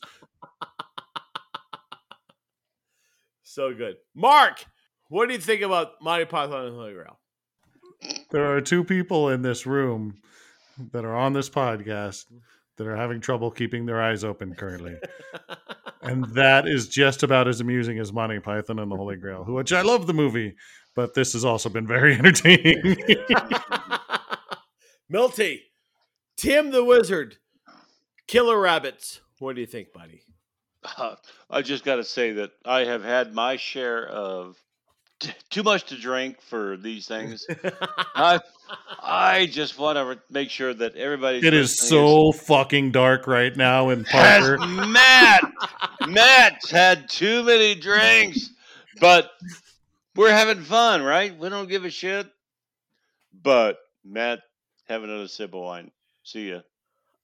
[3.44, 3.96] so good.
[4.16, 4.66] Mark,
[5.08, 7.20] what do you think about Monty Python and the Holy Grail?
[8.32, 10.22] There are two people in this room
[10.92, 12.26] that are on this podcast
[12.78, 14.96] that are having trouble keeping their eyes open currently.
[16.02, 19.74] And that is just about as amusing as Monty Python and the Holy Grail, which
[19.74, 20.56] I love the movie,
[20.96, 22.98] but this has also been very entertaining.
[25.10, 25.64] Milty,
[26.38, 27.38] Tim the Wizard,
[28.28, 29.22] Killer Rabbits.
[29.40, 30.22] What do you think, buddy?
[30.98, 31.16] Uh,
[31.50, 34.58] I just got to say that I have had my share of
[35.20, 37.46] t- too much to drink for these things.
[38.16, 38.40] I
[39.02, 41.46] I just want to make sure that everybody.
[41.46, 44.58] it is so fucking dark right now in Parker.
[44.60, 45.52] Matt.
[46.08, 48.52] Matt's had too many drinks,
[49.02, 49.32] but
[50.20, 51.38] we're having fun, right?
[51.40, 52.28] We don't give a shit.
[53.42, 54.40] But Matt,
[54.90, 55.92] have another sip of wine.
[56.24, 56.60] See ya.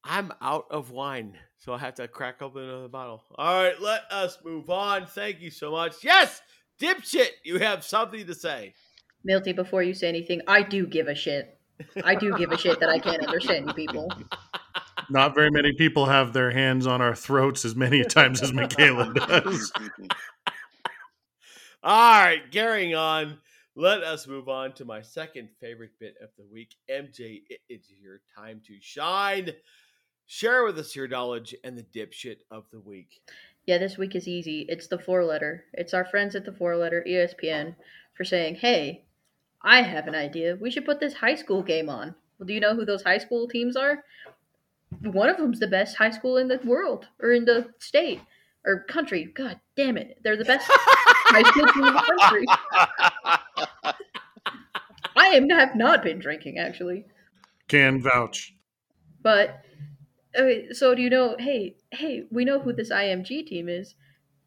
[0.06, 3.24] I'm out of wine, so I have to crack open another bottle.
[3.38, 5.08] All right, let us move on.
[5.08, 6.04] Thank you so much.
[6.04, 6.42] Yes,
[6.80, 8.76] dipshit, you have something to say.
[9.26, 11.60] Milty, before you say anything, I do give a shit.
[12.02, 14.10] I do give a shit that I can't understand you people.
[15.10, 19.14] Not very many people have their hands on our throats as many times as Michaela
[19.14, 19.74] does.
[21.88, 23.38] All right, carrying on.
[23.76, 26.74] Let us move on to my second favorite bit of the week.
[26.90, 29.52] MJ, it is your time to shine.
[30.26, 33.22] Share with us your knowledge and the dipshit of the week.
[33.68, 34.66] Yeah, this week is easy.
[34.68, 35.66] It's the four letter.
[35.74, 37.76] It's our friends at the four letter ESPN
[38.18, 39.06] for saying, hey,
[39.62, 40.58] I have an idea.
[40.60, 42.16] We should put this high school game on.
[42.40, 44.04] Well, do you know who those high school teams are?
[45.04, 48.22] One of them's the best high school in the world or in the state
[48.66, 49.32] or country.
[49.36, 50.18] God damn it.
[50.24, 52.46] They're the best high school team in the country.
[55.16, 57.06] I am have not been drinking actually.
[57.68, 58.54] Can vouch.
[59.22, 59.62] But
[60.38, 61.36] okay, so do you know?
[61.40, 63.96] Hey, hey, we know who this IMG team is.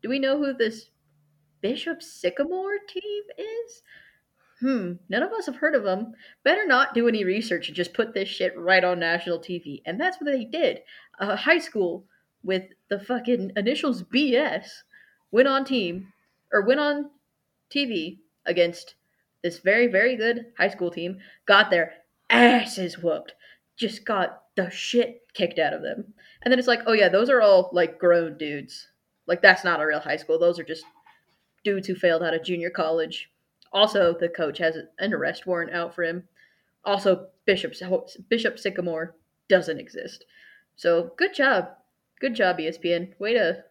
[0.03, 0.91] Do we know who this
[1.61, 3.83] Bishop Sycamore team is?
[4.61, 6.15] Hmm, none of us have heard of them.
[6.45, 9.83] Better not do any research and just put this shit right on national TV.
[9.87, 10.81] And that's what they did.
[11.21, 12.07] A high school
[12.43, 14.83] with the fucking initials BS
[15.31, 16.13] went on team
[16.53, 17.11] or went on
[17.71, 18.95] TV against
[19.43, 21.19] this very very good high school team.
[21.47, 21.95] Got their
[22.31, 23.35] asses whooped.
[23.77, 26.13] Just got the shit kicked out of them.
[26.43, 28.89] And then it's like, oh yeah, those are all like grown dudes.
[29.27, 30.39] Like that's not a real high school.
[30.39, 30.85] Those are just
[31.65, 33.31] dudes who failed out of junior college.
[33.73, 36.25] Also, the coach has an arrest warrant out for him.
[36.85, 37.75] Also, Bishop
[38.31, 39.15] Bishop Sycamore
[39.49, 40.25] doesn't exist.
[40.77, 41.69] So good job,
[42.21, 43.19] good job, ESPN.
[43.19, 43.65] Way to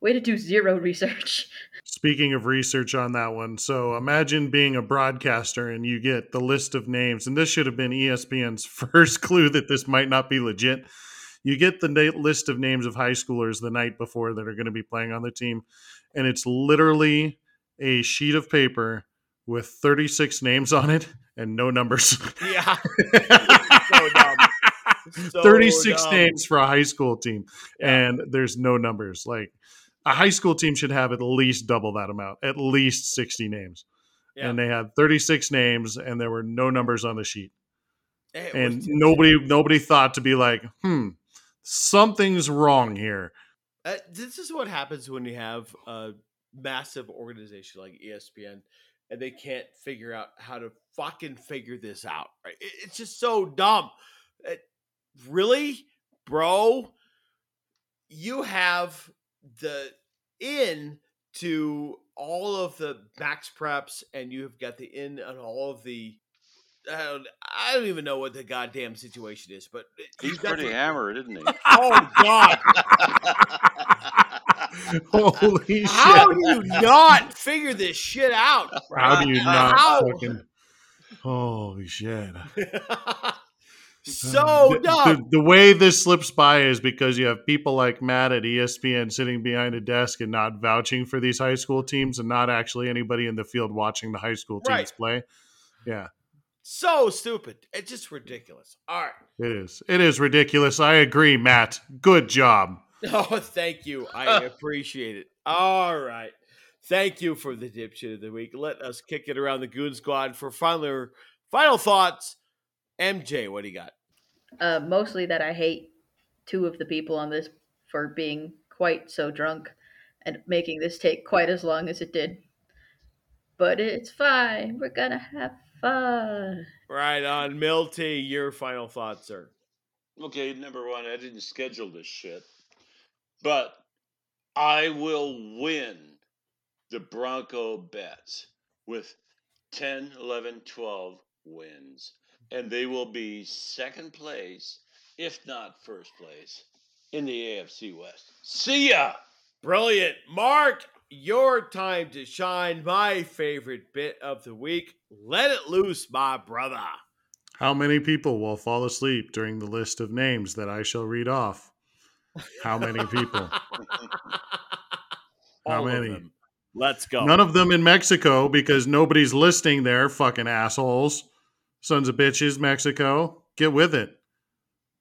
[0.00, 1.48] way to do zero research.
[1.84, 6.40] Speaking of research on that one, so imagine being a broadcaster and you get the
[6.40, 10.28] list of names, and this should have been ESPN's first clue that this might not
[10.28, 10.84] be legit.
[11.42, 14.54] You get the na- list of names of high schoolers the night before that are
[14.54, 15.62] going to be playing on the team,
[16.14, 17.38] and it's literally
[17.78, 19.04] a sheet of paper
[19.46, 22.18] with 36 names on it and no numbers.
[22.42, 22.76] Yeah.
[23.92, 24.25] so dumb.
[25.30, 26.14] So 36 dumb.
[26.14, 27.44] names for a high school team
[27.80, 28.08] Yeah.
[28.08, 29.52] and there's no numbers like
[30.04, 33.84] a high school team should have at least double that amount at least 60 names
[34.36, 34.48] Yeah.
[34.50, 37.52] and they had 36 names and there were no numbers on the sheet
[38.34, 41.10] It and nobody nobody thought to be like hmm
[41.62, 43.32] something's wrong here
[43.84, 46.10] Uh, this is what happens when you have a
[46.54, 48.62] massive organization like ESPN
[49.10, 52.28] and they can't figure out how to fucking figure this out.
[52.44, 52.56] Right?
[52.60, 53.90] It's just so dumb.
[55.16, 55.86] It- really,
[56.26, 56.92] bro?
[58.08, 59.10] You have
[59.60, 59.90] the
[60.40, 60.98] in
[61.34, 66.16] to all of the MaxPreps, and you've got the in on all of the.
[66.90, 69.86] I don't, I don't even know what the goddamn situation is, but
[70.22, 71.42] He's pretty the- hammered, isn't he?
[71.66, 72.58] Oh God!
[75.12, 75.86] Holy shit!
[75.90, 78.70] How do you not figure this shit out?
[78.96, 80.00] How do you not How?
[80.12, 80.42] fucking?
[81.22, 82.34] Holy shit!
[84.12, 85.16] So um, the, dumb.
[85.30, 89.12] the, the way this slips by is because you have people like Matt at ESPN
[89.12, 92.88] sitting behind a desk and not vouching for these high school teams, and not actually
[92.88, 94.92] anybody in the field watching the high school teams Right.
[94.96, 95.22] play.
[95.86, 96.08] Yeah,
[96.62, 97.56] so stupid.
[97.72, 98.76] It's just ridiculous.
[98.88, 99.12] All right.
[99.38, 99.82] it is.
[99.88, 100.80] It is ridiculous.
[100.80, 101.80] I agree, Matt.
[102.00, 102.78] Good job.
[103.12, 104.06] Oh, thank you.
[104.14, 105.26] I appreciate it.
[105.44, 106.30] All right.
[106.88, 108.52] Thank you for the dipshit of the week.
[108.54, 111.08] Let us kick it around the Goon Squad for final
[111.50, 112.36] final thoughts.
[112.98, 113.92] MJ, what do you got?
[114.60, 115.90] Uh, mostly that I hate
[116.46, 117.48] two of the people on this
[117.90, 119.70] for being quite so drunk
[120.24, 122.38] and making this take quite as long as it did.
[123.58, 124.78] But it's fine.
[124.78, 126.66] We're gonna have fun.
[126.88, 128.20] Right on, Milty.
[128.20, 129.50] Your final thoughts, sir.
[130.20, 132.42] Okay, number one, I didn't schedule this shit,
[133.42, 133.74] but
[134.54, 136.16] I will win
[136.90, 138.46] the Bronco bets
[138.86, 139.14] with
[139.72, 142.14] 10, 11, 12 wins,
[142.52, 144.80] and they will be second place,
[145.18, 146.64] if not first place,
[147.12, 148.32] in the AFC West.
[148.42, 149.12] See ya!
[149.62, 150.16] Brilliant.
[150.30, 152.84] Mark, your time to shine.
[152.84, 154.94] My favorite bit of the week.
[155.24, 156.80] Let it loose, my brother.
[157.58, 161.26] How many people will fall asleep during the list of names that I shall read
[161.26, 161.72] off?
[162.62, 163.48] How many people?
[165.66, 166.22] How many?
[166.74, 167.24] Let's go.
[167.24, 171.24] None of them in Mexico because nobody's listening there, fucking assholes.
[171.80, 173.42] Sons of bitches, Mexico.
[173.56, 174.10] Get with it.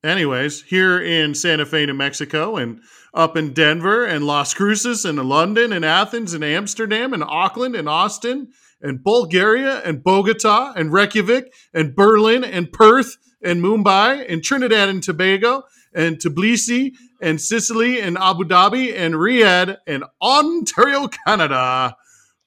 [0.03, 2.79] Anyways, here in Santa Fe, New Mexico, and
[3.13, 7.89] up in Denver, and Las Cruces, and London, and Athens, and Amsterdam, and Auckland, and
[7.89, 8.49] Austin,
[8.81, 15.01] and Bulgaria, and Bogota, and Reykjavik, and Berlin, and Perth, and Mumbai, and Trinidad and
[15.01, 21.95] Tobago, and Tbilisi, and Sicily, and Abu Dhabi, and Riyadh, and Ontario, Canada.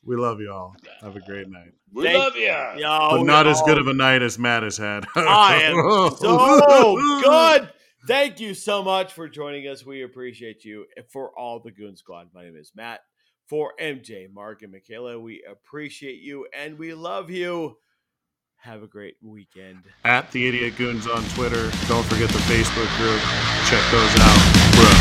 [0.04, 0.76] We love you all.
[1.00, 1.72] Have a great night.
[1.92, 2.82] We Thank love you.
[2.82, 3.52] Yo, but not yo.
[3.52, 5.06] as good of a night as Matt has had.
[5.16, 5.74] I am
[6.16, 7.70] so good.
[8.06, 9.84] Thank you so much for joining us.
[9.84, 10.86] We appreciate you.
[11.10, 13.00] For all the Goon Squad, my name is Matt.
[13.46, 17.76] For MJ, Mark, and Michaela, we appreciate you and we love you.
[18.56, 19.84] Have a great weekend.
[20.04, 21.70] At the Idiot Goons on Twitter.
[21.86, 23.20] Don't forget the Facebook group.
[23.68, 24.38] Check those out.
[24.74, 24.92] Bro.